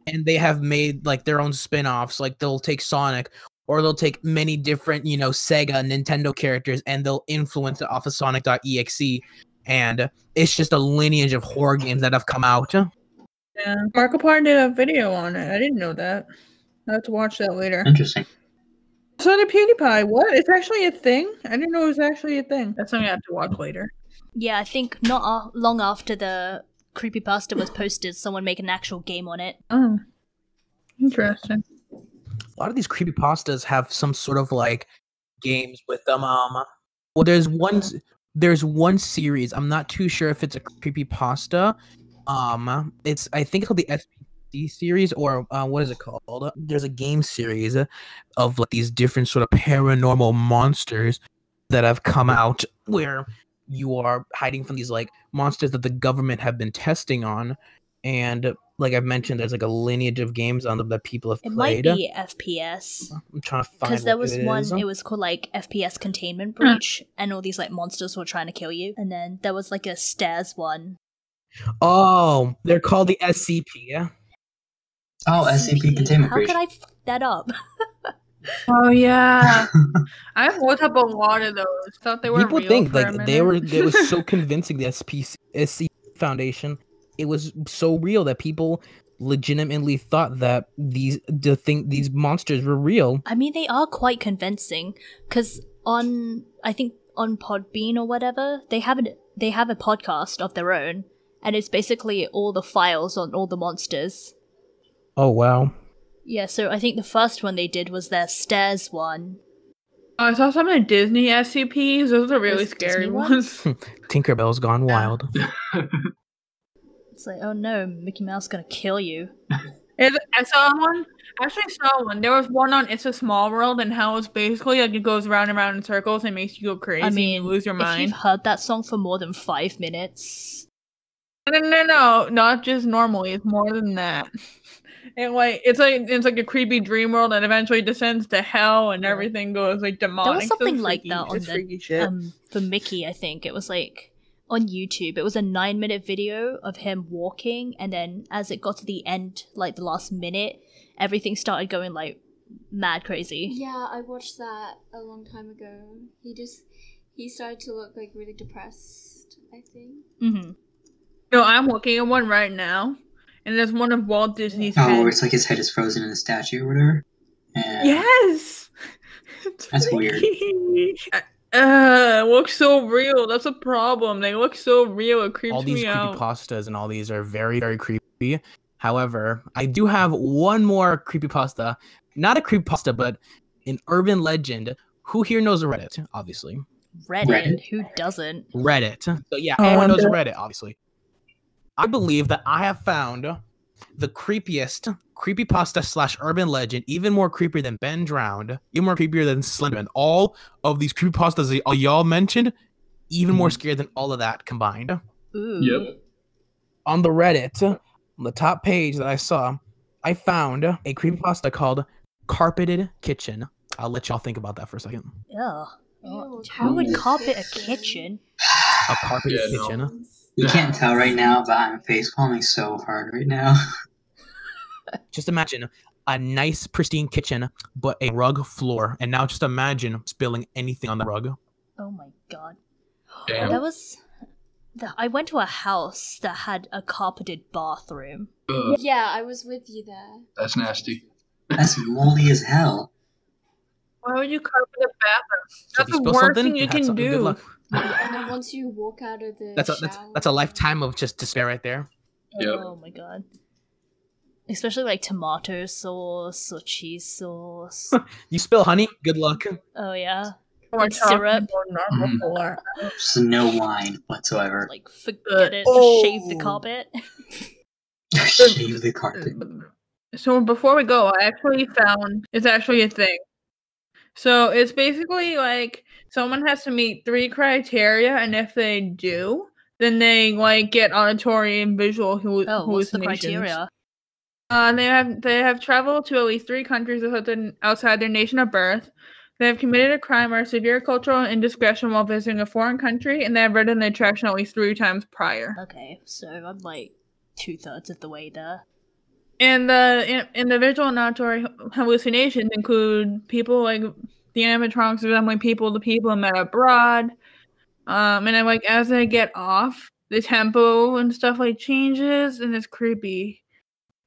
and 0.07 0.25
they 0.25 0.37
have 0.37 0.62
made 0.62 1.05
like 1.05 1.25
their 1.25 1.40
own 1.40 1.53
spin-offs. 1.53 2.20
Like 2.20 2.38
they'll 2.38 2.61
take 2.61 2.81
Sonic, 2.81 3.31
or 3.66 3.83
they'll 3.83 3.94
take 3.94 4.22
many 4.25 4.57
different, 4.57 5.07
you 5.07 5.16
know, 5.16 5.31
Sega, 5.31 5.72
Nintendo 5.85 6.35
characters, 6.35 6.83
and 6.87 7.05
they'll 7.05 7.25
influence 7.27 7.81
it 7.81 7.90
off 7.90 8.07
of 8.07 8.12
Sonic.exe. 8.12 9.20
And 9.66 10.11
it's 10.35 10.57
just 10.57 10.72
a 10.72 10.79
lineage 10.79 11.33
of 11.33 11.44
horror 11.44 11.77
games 11.77 12.03
that 12.03 12.12
have 12.12 12.27
come 12.27 12.44
out. 12.44 12.75
Yeah. 12.75 12.87
Markiplier 13.94 14.44
did 14.44 14.57
a 14.57 14.70
video 14.75 15.12
on 15.12 15.37
it. 15.37 15.55
I 15.55 15.59
didn't 15.59 15.79
know 15.79 15.92
that. 15.92 16.27
I 16.88 16.92
have 16.92 17.03
to 17.05 17.11
watch 17.12 17.38
that 17.38 17.55
later. 17.55 17.85
Interesting. 17.87 18.27
So 19.18 19.37
did 19.37 19.48
PewDiePie. 19.48 20.09
What? 20.09 20.35
It's 20.35 20.48
actually 20.48 20.87
a 20.87 20.90
thing? 20.90 21.33
I 21.44 21.51
didn't 21.51 21.70
know 21.70 21.85
it 21.85 21.88
was 21.88 21.98
actually 22.01 22.38
a 22.38 22.42
thing. 22.42 22.75
That's 22.77 22.90
something 22.90 23.07
I 23.07 23.11
have 23.11 23.22
to 23.29 23.35
watch 23.35 23.57
later. 23.59 23.92
Yeah, 24.35 24.59
I 24.59 24.64
think 24.64 24.98
not 25.03 25.22
a- 25.22 25.57
long 25.57 25.81
after 25.81 26.16
the 26.16 26.64
creepypasta 26.96 27.57
was 27.57 27.70
posted, 27.70 28.16
someone 28.16 28.42
made 28.42 28.59
an 28.59 28.68
actual 28.68 29.01
game 29.01 29.29
on 29.29 29.38
it. 29.38 29.57
Oh. 29.70 30.01
Interesting. 30.98 31.62
A 32.57 32.61
lot 32.61 32.69
of 32.69 32.77
these 32.77 32.87
creepy 32.87 33.12
pastas 33.12 33.65
have 33.65 33.93
some 33.93 34.15
sort 34.15 34.38
of 34.38 34.53
like 34.53 34.87
games 35.43 35.83
with 35.88 36.05
them. 36.05 36.25
Um, 36.25 36.65
well, 37.15 37.25
there's 37.25 37.49
one 37.49 37.83
there's 38.35 38.65
one 38.65 38.99
series. 38.99 39.53
I'm 39.53 39.69
not 39.69 39.88
too 39.88 40.09
sure 40.09 40.31
if 40.31 40.43
it's 40.43 40.57
a 40.57 40.61
creepy 40.61 41.05
pasta. 41.05 41.77
Um, 42.27 42.93
it's 43.05 43.29
I 43.33 43.45
think 43.45 43.62
it's 43.62 43.69
called 43.69 43.79
the 43.79 43.87
SPD 43.88 44.71
series 44.71 45.12
or 45.15 45.47
uh, 45.51 45.67
what 45.67 45.83
is 45.83 45.91
it 45.91 45.99
called? 45.99 46.51
There's 46.57 46.85
a 46.85 46.88
game 46.88 47.23
series 47.23 47.77
of 48.37 48.59
like 48.59 48.71
these 48.71 48.91
different 48.91 49.29
sort 49.29 49.43
of 49.43 49.51
paranormal 49.59 50.35
monsters 50.35 51.21
that 51.71 51.85
have 51.85 52.03
come 52.03 52.31
out 52.31 52.65
where 52.87 53.27
you 53.69 53.97
are 53.97 54.27
hiding 54.35 54.65
from 54.65 54.77
these 54.77 54.91
like 54.91 55.09
monsters 55.33 55.71
that 55.71 55.83
the 55.83 55.91
government 55.91 56.41
have 56.41 56.59
been 56.59 56.71
testing 56.71 57.25
on 57.25 57.57
and 58.05 58.55
like 58.79 58.95
I've 58.95 59.05
mentioned, 59.05 59.39
there's 59.39 59.53
like 59.53 59.63
a 59.63 59.67
lineage 59.69 60.19
of 60.21 60.35
games 60.35 60.67
on 60.67 60.79
them 60.79 60.89
that 60.89 61.05
people 61.05 61.31
have 61.31 61.41
It 61.45 61.53
might 61.53 61.83
be 61.83 62.11
FPS. 62.17 63.13
I'm 63.33 63.41
trying 63.41 63.65
to 63.65 63.69
find 63.71 63.81
Because 63.81 64.05
there 64.05 64.17
was 64.19 64.33
it 64.33 64.45
one, 64.45 64.63
is. 64.63 64.73
it 64.73 64.85
was 64.85 65.03
called 65.03 65.21
like 65.21 65.49
FPS 65.55 65.99
Containment 66.01 66.57
Breach, 66.57 67.03
and 67.19 67.33
all 67.33 67.43
these 67.43 67.59
like 67.59 67.71
monsters 67.71 68.17
were 68.17 68.25
trying 68.25 68.47
to 68.47 68.53
kill 68.53 68.73
you. 68.73 68.95
And 68.97 69.11
then 69.13 69.39
there 69.43 69.55
was 69.55 69.71
like 69.71 69.87
a 69.87 69.97
stairs 69.97 70.55
one. 70.57 70.97
Oh, 71.81 72.55
they're 72.65 72.81
called 72.81 73.09
the 73.09 73.19
SCP. 73.21 73.65
Yeah. 73.87 74.09
Oh, 75.29 75.47
SCP 75.51 75.95
Containment 75.97 76.31
How 76.31 76.37
Breach. 76.37 76.49
could 76.49 76.57
I 76.57 76.67
fuck 76.67 76.93
that 77.07 77.23
up? 77.23 77.51
Oh 78.67 78.91
yeah, 78.91 79.69
I've 80.35 80.59
looked 80.61 80.83
up 80.83 80.97
a 80.97 80.99
lot 80.99 81.43
of 81.43 81.55
those. 81.55 81.67
Thought 82.03 82.23
they 82.23 82.31
were 82.31 82.41
People 82.41 82.59
real 82.59 82.67
think 82.69 82.91
for 82.91 83.01
like 83.13 83.25
they 83.25 83.41
were. 83.41 83.55
It 83.55 83.85
was 83.85 84.09
so 84.09 84.21
convincing. 84.35 84.79
The 84.79 84.87
SPC 84.87 85.37
SC 85.65 85.83
Foundation. 86.17 86.79
It 87.18 87.27
was 87.27 87.53
so 87.66 87.98
real 87.98 88.25
that 88.25 88.38
people 88.38 88.83
legitimately 89.18 89.96
thought 89.96 90.40
that 90.40 90.68
these 90.77 91.18
the 91.29 91.55
thing 91.55 91.88
these 91.88 92.11
monsters 92.11 92.64
were 92.64 92.77
real. 92.77 93.20
I 93.27 93.35
mean, 93.35 93.53
they 93.53 93.66
are 93.68 93.87
quite 93.87 94.20
convincing. 94.20 94.94
Because 95.29 95.61
on, 95.87 96.44
I 96.64 96.72
think 96.72 96.94
on 97.16 97.37
Podbean 97.37 97.96
or 97.96 98.07
whatever, 98.07 98.62
they 98.70 98.81
have 98.81 98.98
a, 98.98 99.03
they 99.37 99.51
have 99.51 99.70
a 99.70 99.77
podcast 99.77 100.40
of 100.40 100.55
their 100.55 100.72
own, 100.72 101.05
and 101.42 101.55
it's 101.55 101.68
basically 101.68 102.27
all 102.29 102.53
the 102.53 102.62
files 102.62 103.16
on 103.16 103.35
all 103.35 103.46
the 103.46 103.57
monsters. 103.57 104.35
Oh 105.16 105.31
wow. 105.31 105.72
Yeah, 106.25 106.46
so 106.46 106.70
I 106.70 106.79
think 106.79 106.96
the 106.96 107.03
first 107.03 107.42
one 107.42 107.57
they 107.57 107.66
did 107.68 107.90
was 107.90 108.09
their 108.09 108.29
stairs 108.29 108.92
one. 108.92 109.37
Oh, 110.18 110.27
I 110.27 110.35
saw 110.35 110.51
some 110.51 110.68
of 110.68 110.75
the 110.75 110.81
Disney 110.81 111.27
SCPs. 111.27 112.11
Those 112.11 112.31
are 112.31 112.38
really 112.38 112.64
Those 112.64 112.70
scary 112.70 113.07
Disney 113.07 113.11
ones. 113.11 113.64
ones? 113.64 113.79
Tinkerbell's 114.09 114.61
gone 114.61 114.85
wild. 114.85 115.29
It's 117.23 117.27
like, 117.29 117.39
oh 117.41 117.53
no, 117.53 117.87
Mickey 117.87 118.25
Mouse 118.25 118.49
gonna 118.49 118.65
kill 118.65 118.99
you. 118.99 119.29
I 120.01 120.43
saw 120.45 120.77
one. 120.77 121.07
I 121.41 121.45
actually 121.45 121.73
saw 121.73 122.03
one. 122.05 122.21
There 122.21 122.33
was 122.33 122.49
one 122.49 122.73
on 122.73 122.89
It's 122.89 123.07
a 123.07 123.13
Small 123.13 123.49
World, 123.49 123.81
and 123.81 123.93
how 123.93 124.17
it's 124.17 124.27
basically 124.27 124.81
like 124.81 124.93
it 124.93 125.05
goes 125.05 125.29
round 125.29 125.49
and 125.49 125.57
round 125.57 125.77
in 125.77 125.83
circles 125.85 126.25
and 126.25 126.35
makes 126.35 126.61
you 126.61 126.67
go 126.67 126.77
crazy. 126.77 127.05
I 127.05 127.07
and 127.07 127.15
mean, 127.15 127.43
you 127.45 127.49
lose 127.49 127.65
your 127.65 127.77
if 127.77 127.79
you've 127.81 127.87
mind. 127.89 128.13
heard 128.13 128.43
that 128.43 128.59
song 128.59 128.83
for 128.83 128.99
more 128.99 129.21
than 129.21 129.33
five 129.33 129.79
minutes, 129.79 130.67
No, 131.49 131.61
no, 131.61 131.69
no, 131.71 131.85
no, 131.85 132.29
not 132.29 132.65
just 132.65 132.87
normally. 132.87 133.35
It's 133.35 133.45
more 133.45 133.73
than 133.73 133.95
that. 133.95 134.29
And 135.17 135.35
like 135.35 135.61
it's 135.65 135.79
like 135.81 136.09
it's 136.09 136.25
like 136.25 136.39
a 136.39 136.45
creepy 136.45 136.81
dream 136.81 137.13
world, 137.13 137.33
and 137.33 137.45
eventually 137.45 137.83
descends 137.83 138.27
to 138.29 138.41
hell, 138.41 138.93
and 138.93 139.03
Yeah. 139.05 139.11
everything 139.11 139.53
goes 139.53 139.81
like 139.83 139.99
demonic. 139.99 140.25
There 140.33 140.35
was 140.41 140.49
something 140.49 140.75
it's 140.77 140.83
like 140.83 141.01
freaky. 141.03 141.09
that 141.11 141.27
on 141.29 141.39
the, 141.39 142.07
um, 142.07 142.33
for 142.51 142.61
Mickey, 142.61 143.05
I 143.07 143.13
think 143.13 143.45
it 143.45 143.53
was 143.53 143.69
like 143.69 144.12
on 144.53 144.69
YouTube. 144.69 145.17
It 145.17 145.23
was 145.25 145.35
a 145.35 145.43
nine 145.43 145.81
minute 145.81 146.07
video 146.07 146.59
of 146.62 146.77
him 146.77 147.07
walking, 147.09 147.75
and 147.79 147.93
then 147.93 148.25
as 148.31 148.51
it 148.51 148.61
got 148.61 148.77
to 148.79 148.85
the 148.85 149.05
end, 149.07 149.45
like 149.55 149.77
the 149.77 149.85
last 149.85 150.12
minute, 150.12 150.61
everything 150.99 151.35
started 151.35 151.71
going 151.71 151.95
like 151.95 152.21
mad 152.71 153.05
crazy. 153.05 153.49
Yeah, 153.51 153.87
I 153.91 154.03
watched 154.03 154.37
that 154.37 154.75
a 154.93 155.01
long 155.01 155.25
time 155.25 155.51
ago. 155.51 155.97
He 156.21 156.35
just 156.35 156.65
he 157.15 157.29
started 157.29 157.61
to 157.61 157.73
look 157.73 157.97
like 157.97 158.12
really 158.15 158.35
depressed. 158.35 159.38
I 159.53 159.62
think. 159.73 159.93
Mm-hmm. 160.23 160.51
no, 161.33 161.45
I'm 161.45 161.67
looking 161.67 161.97
at 161.97 162.07
one 162.07 162.29
right 162.29 162.53
now, 162.53 162.97
and 163.47 163.59
there's 163.59 163.73
one 163.73 163.91
of 163.91 164.07
Walt 164.07 164.37
Disney's 164.37 164.75
oh, 164.77 165.01
where 165.01 165.09
it's 165.09 165.23
like 165.23 165.33
his 165.33 165.47
head 165.47 165.59
is 165.59 165.71
frozen 165.71 166.03
in 166.05 166.11
a 166.11 166.17
statue 166.17 166.65
or 166.65 166.69
whatever. 166.69 167.05
Yeah. 167.57 167.85
Yes. 167.85 168.69
It's 169.45 169.67
That's 169.67 169.88
weird. 169.91 170.21
freaky. 170.21 170.95
Uh, 171.53 172.23
it 172.25 172.31
looks 172.31 172.57
so 172.57 172.87
real. 172.87 173.27
That's 173.27 173.47
a 173.47 173.53
problem. 173.53 174.21
They 174.21 174.35
look 174.35 174.55
so 174.55 174.87
real. 174.87 175.23
It 175.23 175.35
creeps 175.35 175.55
all 175.55 175.62
these 175.62 175.83
me 175.83 175.87
out. 175.87 176.17
creepypastas 176.17 176.67
and 176.67 176.77
all 176.77 176.88
these 176.88 177.11
are 177.11 177.23
very, 177.23 177.61
very 177.61 177.77
creepy. 177.77 178.41
However, 178.79 179.43
I 179.55 179.67
do 179.67 179.87
have 179.87 180.12
one 180.12 180.65
more 180.65 181.03
creepypasta. 181.07 181.77
Not 182.17 182.37
a 182.38 182.41
creepypasta, 182.41 182.97
but 182.97 183.19
an 183.67 183.79
urban 183.88 184.23
legend. 184.23 184.75
Who 185.03 185.23
here 185.23 185.41
knows 185.41 185.62
Reddit? 185.62 186.07
Obviously. 186.15 186.59
Reddit, 187.09 187.27
Reddit? 187.27 187.69
who 187.69 187.85
doesn't? 187.97 188.51
Reddit. 188.53 189.03
So 189.03 189.37
yeah, 189.37 189.57
Oh, 189.59 189.65
everyone 189.65 189.88
knows. 189.88 190.05
Reddit, 190.05 190.35
obviously. 190.37 190.77
I 191.77 191.87
believe 191.87 192.29
that 192.29 192.43
I 192.47 192.65
have 192.65 192.81
found 192.81 193.27
the 193.97 194.09
creepiest 194.09 194.97
creepypasta 195.16 195.85
slash 195.85 196.16
urban 196.21 196.49
legend, 196.49 196.85
even 196.88 197.12
more 197.12 197.31
creepier 197.31 197.62
than 197.62 197.77
Ben 197.77 198.05
Drowned, 198.05 198.59
even 198.73 198.85
more 198.85 198.97
creepier 198.97 199.25
than 199.25 199.40
Slenderman. 199.40 199.87
All 199.95 200.37
of 200.64 200.79
these 200.81 200.92
creepypastas 200.92 201.49
that 201.51 201.62
y- 201.64 201.75
y'all 201.75 202.05
mentioned, 202.05 202.53
even 203.09 203.35
more 203.35 203.51
scared 203.51 203.79
than 203.79 203.88
all 203.95 204.12
of 204.12 204.18
that 204.18 204.45
combined. 204.45 204.90
Ooh. 205.37 205.61
Yep. 205.62 205.99
on 206.85 207.03
the 207.03 207.09
Reddit, 207.11 207.62
on 207.62 207.79
the 208.25 208.33
top 208.33 208.62
page 208.64 208.97
that 208.97 209.07
I 209.07 209.16
saw, 209.16 209.57
I 210.05 210.14
found 210.14 210.64
a 210.64 210.95
creepypasta 210.95 211.53
called 211.53 211.85
Carpeted 212.27 212.90
Kitchen. 213.03 213.47
I'll 213.79 213.90
let 213.90 214.09
y'all 214.09 214.18
think 214.18 214.37
about 214.37 214.57
that 214.57 214.68
for 214.68 214.77
a 214.77 214.81
second. 214.81 215.05
Ugh. 215.40 215.68
Ew, 216.05 216.42
Who 216.59 216.75
would 216.75 216.88
Ooh. 216.88 216.95
carpet 216.95 217.37
a 217.38 217.45
kitchen? 217.59 218.18
A 218.90 218.97
carpeted 219.05 219.40
Yeah, 219.53 219.77
no. 219.77 219.90
Kitchen. 220.37 220.49
You 220.49 220.49
can't 220.49 220.75
tell 220.75 220.95
right 220.97 221.14
now, 221.14 221.42
but 221.47 221.57
I'm 221.57 221.81
face 221.83 222.14
palming 222.14 222.42
so 222.42 222.79
hard 222.79 223.12
right 223.12 223.27
now. 223.27 223.55
Just 225.11 225.29
imagine 225.29 225.68
a 226.07 226.18
nice, 226.18 226.66
pristine 226.66 227.09
kitchen, 227.09 227.49
but 227.77 227.97
a 228.01 228.11
rug 228.11 228.45
floor. 228.45 228.97
And 229.01 229.11
now 229.11 229.25
just 229.27 229.42
imagine 229.42 230.03
spilling 230.07 230.47
anything 230.57 230.90
on 230.90 230.99
the 230.99 231.05
rug. 231.05 231.29
Oh 231.79 231.90
my 231.90 232.09
god. 232.31 232.57
Damn. 233.29 233.49
There 233.49 233.61
was. 233.61 233.99
The, 234.75 234.92
I 234.97 235.07
went 235.09 235.29
to 235.29 235.38
a 235.38 235.45
house 235.45 236.18
that 236.23 236.35
had 236.35 236.66
a 236.73 236.81
carpeted 236.83 237.53
bathroom. 237.53 238.29
Ugh, 238.49 238.77
Yeah, 238.79 239.07
I 239.09 239.23
was 239.23 239.45
with 239.45 239.62
you 239.68 239.85
there. 239.85 240.21
that's 240.37 240.57
nasty. 240.57 241.05
That's 241.51 241.77
moldy 241.79 242.31
as 242.31 242.42
hell. 242.42 242.90
Why 244.01 244.14
would 244.14 244.31
you 244.31 244.40
carpet 244.40 244.75
a 244.83 244.88
bathroom? 244.88 245.68
That's 245.77 245.90
you 245.90 246.03
the 246.03 246.12
worst 246.12 246.35
thing 246.35 246.57
you 246.57 246.64
that's 246.66 246.75
can 246.75 246.85
something 246.85 247.11
good 247.11 247.37
do. 247.37 247.42
Luck. 247.73 248.01
And 248.05 248.15
then 248.15 248.29
once 248.29 248.53
you 248.55 248.69
walk 248.69 249.01
out 249.03 249.23
of 249.23 249.39
the 249.39 249.53
That's 249.57 249.69
a 249.69 249.75
that's, 249.81 249.97
shower- 249.97 250.11
that's 250.15 250.27
a 250.27 250.33
lifetime 250.33 250.83
of 250.83 250.95
just 250.97 251.19
despair 251.19 251.47
right 251.47 251.63
there. 251.63 251.89
Yep. 252.39 252.55
Oh 252.63 252.77
my 252.77 252.91
god. 252.91 253.25
Especially 254.49 254.85
like 254.85 255.03
tomato 255.03 255.67
sauce 255.67 256.51
or 256.53 256.61
cheese 256.61 257.07
sauce. 257.07 257.93
You 258.29 258.39
spill 258.39 258.65
honey, 258.65 258.89
good 259.05 259.17
luck. 259.17 259.45
oh 259.77 259.93
yeah. 259.93 260.33
Or 260.73 260.91
syrup. 260.91 261.45
about 261.45 261.91
normal 261.91 262.35
Mhm. 262.81 263.25
no 263.29 263.57
wine 263.57 263.99
whatsoever. 264.07 264.67
Like 264.71 264.89
forget 264.89 265.53
it. 265.53 265.65
Oh. 265.67 266.03
Just 266.03 266.13
shave 266.13 266.29
the 266.29 266.43
carpet. 266.43 266.87
Shave 268.15 268.81
the 268.83 268.93
carpet. 268.93 269.33
So 270.17 270.41
before 270.41 270.77
we 270.77 270.85
go, 270.85 271.07
I 271.09 271.25
actually 271.25 271.67
found 271.67 272.27
it's 272.33 272.47
actually 272.47 272.83
a 272.83 272.89
thing. 272.89 273.19
So 274.15 274.51
it's 274.51 274.73
basically 274.73 275.37
like 275.37 275.85
someone 276.12 276.46
has 276.46 276.62
to 276.64 276.70
meet 276.70 277.05
three 277.05 277.29
criteria, 277.29 278.16
and 278.16 278.35
if 278.35 278.55
they 278.55 278.81
do, 278.81 279.46
then 279.79 279.98
they 279.98 280.33
like 280.33 280.70
get 280.70 280.92
auditory 280.94 281.62
and 281.62 281.77
visual 281.79 282.20
hallu- 282.20 282.44
Oh, 282.46 282.66
what's 282.68 282.90
the 282.90 282.98
hallucinations. 282.98 283.37
criteria? 283.37 283.68
Uh, 284.51 284.72
they 284.72 284.85
have 284.85 285.22
they 285.22 285.38
have 285.38 285.59
traveled 285.61 286.05
to 286.07 286.16
at 286.18 286.25
least 286.25 286.46
three 286.46 286.62
countries 286.62 287.03
outside 287.62 288.01
their- 288.01 288.09
nation 288.09 288.38
of 288.38 288.51
birth. 288.51 288.90
They 289.38 289.46
have 289.46 289.59
committed 289.59 289.90
a 289.92 289.98
crime 289.98 290.33
or 290.33 290.44
severe 290.44 290.81
cultural 290.81 291.25
indiscretion 291.25 291.90
while 291.90 292.05
visiting 292.05 292.40
a 292.40 292.46
foreign 292.46 292.79
country, 292.79 293.25
and 293.25 293.35
they 293.35 293.40
have 293.40 293.55
ridden 293.55 293.79
the 293.81 293.87
attraction 293.87 294.29
at 294.29 294.35
least 294.35 294.55
three 294.55 294.75
times 294.75 295.05
prior. 295.11 295.57
Okay, 295.62 296.01
so 296.05 296.29
I'm 296.29 296.59
like 296.59 296.92
two 297.37 297.57
thirds 297.57 297.88
of 297.88 297.98
the 298.01 298.09
way 298.11 298.31
there. 298.31 298.66
And 299.40 299.68
the 299.68 300.05
in, 300.07 300.29
and 300.35 300.53
the 300.53 300.59
visual 300.59 300.88
and 300.88 300.98
auditory 300.98 301.44
hallucinations 301.72 302.51
include 302.53 303.27
people 303.27 303.62
like 303.62 303.83
the 304.35 304.42
animatronics 304.42 305.05
are 305.05 305.09
resembling 305.09 305.38
people 305.38 305.73
to 305.73 305.81
people 305.81 306.14
met 306.16 306.37
abroad. 306.37 307.11
Um, 307.87 308.27
and 308.27 308.29
then 308.29 308.45
like 308.45 308.64
as 308.64 308.88
they 308.88 309.07
get 309.07 309.33
off, 309.35 309.90
the 310.11 310.21
tempo 310.21 310.97
and 310.97 311.12
stuff 311.12 311.38
like 311.38 311.59
changes, 311.59 312.40
and 312.40 312.55
it's 312.55 312.66
creepy. 312.66 313.42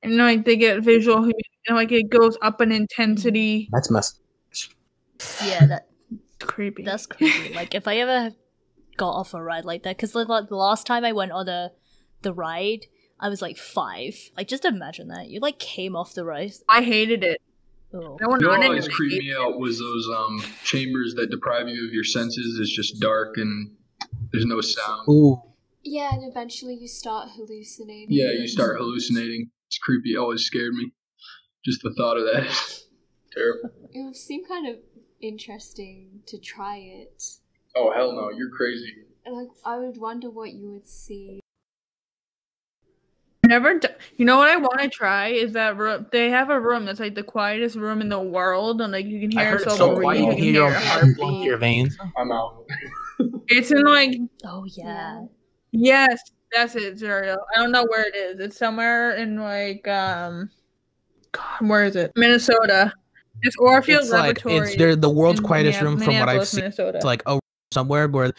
And 0.03 0.17
like 0.17 0.45
they 0.45 0.55
get 0.55 0.83
visual, 0.83 1.23
and 1.23 1.75
like 1.75 1.91
it 1.91 2.09
goes 2.09 2.37
up 2.41 2.61
in 2.61 2.71
intensity. 2.71 3.69
That's 3.71 3.89
messed. 3.91 4.21
Yeah, 5.43 5.65
that 5.65 5.87
creepy. 6.39 6.83
that's 6.83 7.05
creepy. 7.07 7.53
like 7.53 7.73
if 7.73 7.87
I 7.87 7.97
ever 7.97 8.35
got 8.97 9.11
off 9.11 9.33
a 9.33 9.41
ride 9.41 9.65
like 9.65 9.83
that, 9.83 9.97
because 9.97 10.15
like 10.15 10.27
the 10.27 10.55
last 10.55 10.85
time 10.85 11.03
I 11.03 11.11
went 11.11 11.31
on 11.31 11.47
the 11.47 11.71
the 12.21 12.33
ride, 12.33 12.85
I 13.19 13.29
was 13.29 13.41
like 13.41 13.57
five. 13.57 14.15
Like 14.37 14.47
just 14.47 14.63
imagine 14.63 15.07
that 15.09 15.29
you 15.29 15.39
like 15.39 15.59
came 15.59 15.95
off 15.95 16.13
the 16.13 16.23
ride. 16.23 16.53
I 16.69 16.83
hated 16.83 17.23
it. 17.23 17.41
Oh. 17.95 18.17
I 18.21 18.27
went 18.27 18.41
You 18.41 18.47
know 18.47 18.53
on 18.53 18.63
it 18.63 18.67
always 18.67 18.87
creeped 18.89 19.23
me 19.23 19.33
out 19.33 19.57
was 19.59 19.79
those 19.79 20.09
um 20.15 20.43
chambers 20.63 21.13
that 21.15 21.29
deprive 21.31 21.69
you 21.69 21.87
of 21.87 21.93
your 21.93 22.03
senses. 22.03 22.59
It's 22.59 22.75
just 22.75 22.99
dark 22.99 23.37
and 23.37 23.71
there's 24.31 24.45
no 24.45 24.59
sound. 24.59 25.07
Ooh. 25.09 25.41
Yeah, 25.83 26.13
and 26.13 26.29
eventually 26.29 26.75
you 26.75 26.87
start 26.87 27.29
hallucinating. 27.35 28.07
Yeah, 28.09 28.31
you 28.31 28.47
start 28.47 28.77
hallucinating. 28.77 29.49
It's 29.67 29.77
creepy. 29.77 30.13
It 30.13 30.17
always 30.17 30.41
scared 30.41 30.73
me. 30.73 30.91
Just 31.63 31.81
the 31.83 31.93
thought 31.93 32.17
of 32.17 32.25
that. 32.25 32.81
Terrible. 33.33 33.69
It 33.93 34.03
would 34.03 34.15
seem 34.15 34.45
kind 34.45 34.67
of 34.67 34.77
interesting 35.21 36.21
to 36.27 36.37
try 36.39 36.77
it. 36.77 37.23
Oh 37.75 37.91
hell 37.95 38.13
no, 38.13 38.29
you're 38.31 38.49
crazy. 38.49 38.93
Like 39.29 39.47
I 39.63 39.77
would 39.77 39.97
wonder 39.97 40.29
what 40.29 40.51
you 40.53 40.71
would 40.71 40.87
see. 40.87 41.39
Never. 43.47 43.79
D- 43.79 43.87
you 44.17 44.25
know 44.25 44.37
what 44.37 44.49
I 44.49 44.55
want 44.57 44.79
to 44.81 44.89
try 44.89 45.27
is 45.29 45.53
that 45.53 45.77
room. 45.77 46.05
They 46.11 46.29
have 46.29 46.49
a 46.49 46.59
room 46.59 46.85
that's 46.85 46.99
like 46.99 47.15
the 47.15 47.23
quietest 47.23 47.75
room 47.75 48.01
in 48.01 48.09
the 48.09 48.19
world, 48.19 48.81
and 48.81 48.91
like 48.93 49.05
you 49.05 49.19
can 49.19 49.31
hear 49.31 49.51
yourself 49.51 49.77
so 49.77 49.95
breathe, 49.95 50.01
quiet 50.03 50.19
you 50.19 50.27
can 50.29 50.37
hear 50.37 50.53
your 50.53 50.71
heartbeat. 50.71 51.43
your 51.43 51.57
veins. 51.57 51.97
I'm 52.17 52.31
out. 52.31 52.65
It's 53.47 53.71
in 53.71 53.81
like 53.83 54.17
Oh 54.43 54.65
yeah. 54.65 55.23
yes, 55.71 56.19
that's 56.53 56.75
it, 56.75 56.95
Zuriel. 56.97 57.37
I 57.55 57.59
don't 57.59 57.71
know 57.71 57.85
where 57.85 58.05
it 58.07 58.15
is. 58.15 58.39
It's 58.39 58.57
somewhere 58.57 59.15
in 59.15 59.37
like 59.37 59.87
um, 59.87 60.49
God, 61.31 61.61
where 61.69 61.85
is 61.85 61.95
it? 61.95 62.11
Minnesota. 62.15 62.91
It's 63.43 63.55
Orfield 63.57 63.99
It's 64.01 64.09
like 64.11 64.37
Laboratory. 64.43 64.67
it's 64.69 64.75
they're 64.77 64.95
the 64.95 65.09
world's 65.09 65.39
quietest 65.39 65.79
Minneap- 65.81 65.97
room 65.99 66.03
from 66.05 66.19
what 66.19 66.27
I've 66.29 66.47
seen. 66.47 66.61
Minnesota. 66.61 66.97
It's 66.97 67.05
like 67.05 67.21
a 67.27 67.39
somewhere 67.73 68.07
where 68.07 68.33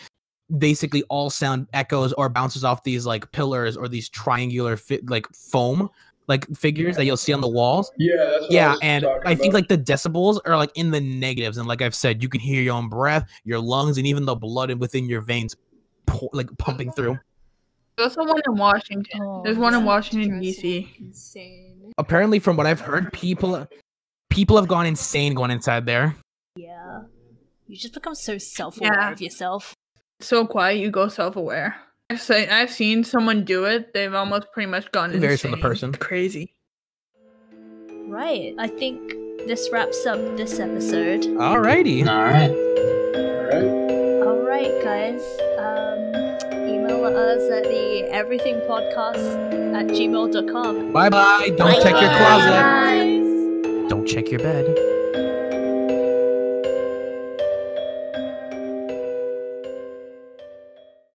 basically 0.59 1.03
all 1.05 1.30
sound 1.30 1.66
echoes 1.72 2.12
or 2.14 2.28
bounces 2.28 2.62
off 2.64 2.82
these 2.84 3.05
like 3.07 3.30
pillars 3.32 3.76
or 3.76 3.88
these 3.88 4.09
triangular 4.09 4.76
fi- 4.76 5.01
like 5.07 5.26
foam 5.34 5.88
like 6.28 6.44
figures 6.57 6.97
that 6.97 7.05
you'll 7.05 7.16
see 7.16 7.32
on 7.32 7.40
the 7.40 7.49
walls. 7.49 7.90
Yeah, 7.99 8.16
that's 8.18 8.40
what 8.42 8.51
I 8.51 8.55
Yeah, 8.55 8.74
and 8.82 9.07
I 9.24 9.34
think 9.36 9.53
about. 9.53 9.55
like 9.61 9.68
the 9.68 9.78
decibels 9.78 10.40
are 10.44 10.57
like 10.57 10.72
in 10.74 10.90
the 10.90 11.01
negatives, 11.01 11.57
and 11.57 11.68
like 11.68 11.82
I've 11.82 11.94
said, 11.94 12.20
you 12.20 12.28
can 12.28 12.40
hear 12.40 12.61
your 12.62 12.74
own 12.74 12.88
breath, 12.88 13.28
your 13.44 13.61
lungs, 13.61 13.97
and 13.97 14.09
even 14.09 14.24
the 14.24 14.34
blood 14.34 14.70
in- 14.72 14.80
within 14.80 15.09
your 15.09 15.20
veins, 15.20 15.55
pour, 16.07 16.28
like 16.32 16.49
pumping 16.59 16.90
through. 16.90 17.16
There's 17.97 18.16
also 18.16 18.28
one 18.28 18.42
in 18.44 18.57
Washington. 18.57 19.20
Oh, 19.22 19.40
There's 19.44 19.57
one 19.57 19.72
in 19.72 19.84
Washington. 19.84 20.40
D.C. 20.40 20.92
Insane. 20.99 21.92
Apparently, 21.97 22.40
from 22.40 22.57
what 22.57 22.66
I've 22.66 22.80
heard, 22.80 23.12
people 23.12 23.64
people 24.28 24.57
have 24.57 24.66
gone 24.66 24.84
insane 24.84 25.32
going 25.32 25.53
inside 25.53 25.86
there. 25.86 26.16
Yeah. 26.57 27.03
You 27.68 27.76
just 27.76 27.94
become 27.94 28.16
so 28.16 28.36
self-aware 28.36 28.92
Yeah. 28.92 29.12
of 29.12 29.20
yourself. 29.20 29.75
So 30.20 30.46
quiet, 30.46 30.78
you 30.78 30.90
go 30.90 31.08
self-aware. 31.08 31.76
I've 32.08 32.20
seen, 32.20 32.48
I've 32.48 32.70
seen 32.70 33.04
someone 33.04 33.44
do 33.44 33.64
it. 33.64 33.92
They've 33.92 34.14
almost 34.14 34.46
pretty 34.52 34.70
much 34.70 34.90
gone 34.92 35.12
It 35.12 35.18
varies 35.18 35.42
from 35.42 35.50
the 35.50 35.56
person. 35.56 35.92
Crazy. 35.92 36.54
Right. 38.08 38.54
I 38.58 38.68
think 38.68 39.10
this 39.46 39.68
wraps 39.72 40.06
up 40.06 40.18
this 40.36 40.58
episode. 40.58 41.22
Alrighty. 41.22 42.06
All 42.06 42.22
right. 42.22 42.50
All 42.50 43.44
right. 43.44 44.26
All 44.26 44.40
right, 44.42 44.84
guys. 44.84 45.20
Um, 45.58 46.68
email 46.68 47.04
us 47.04 47.42
at 47.50 47.64
the 47.64 48.08
everythingpodcast 48.12 49.74
at 49.74 49.86
gmail.com. 49.88 50.92
Bye 50.92 51.10
bye. 51.10 51.50
Don't 51.56 51.82
check 51.82 52.00
your 52.00 52.10
closet. 52.16 52.50
Guys. 52.50 53.90
Don't 53.90 54.06
check 54.06 54.30
your 54.30 54.40
bed. 54.40 54.95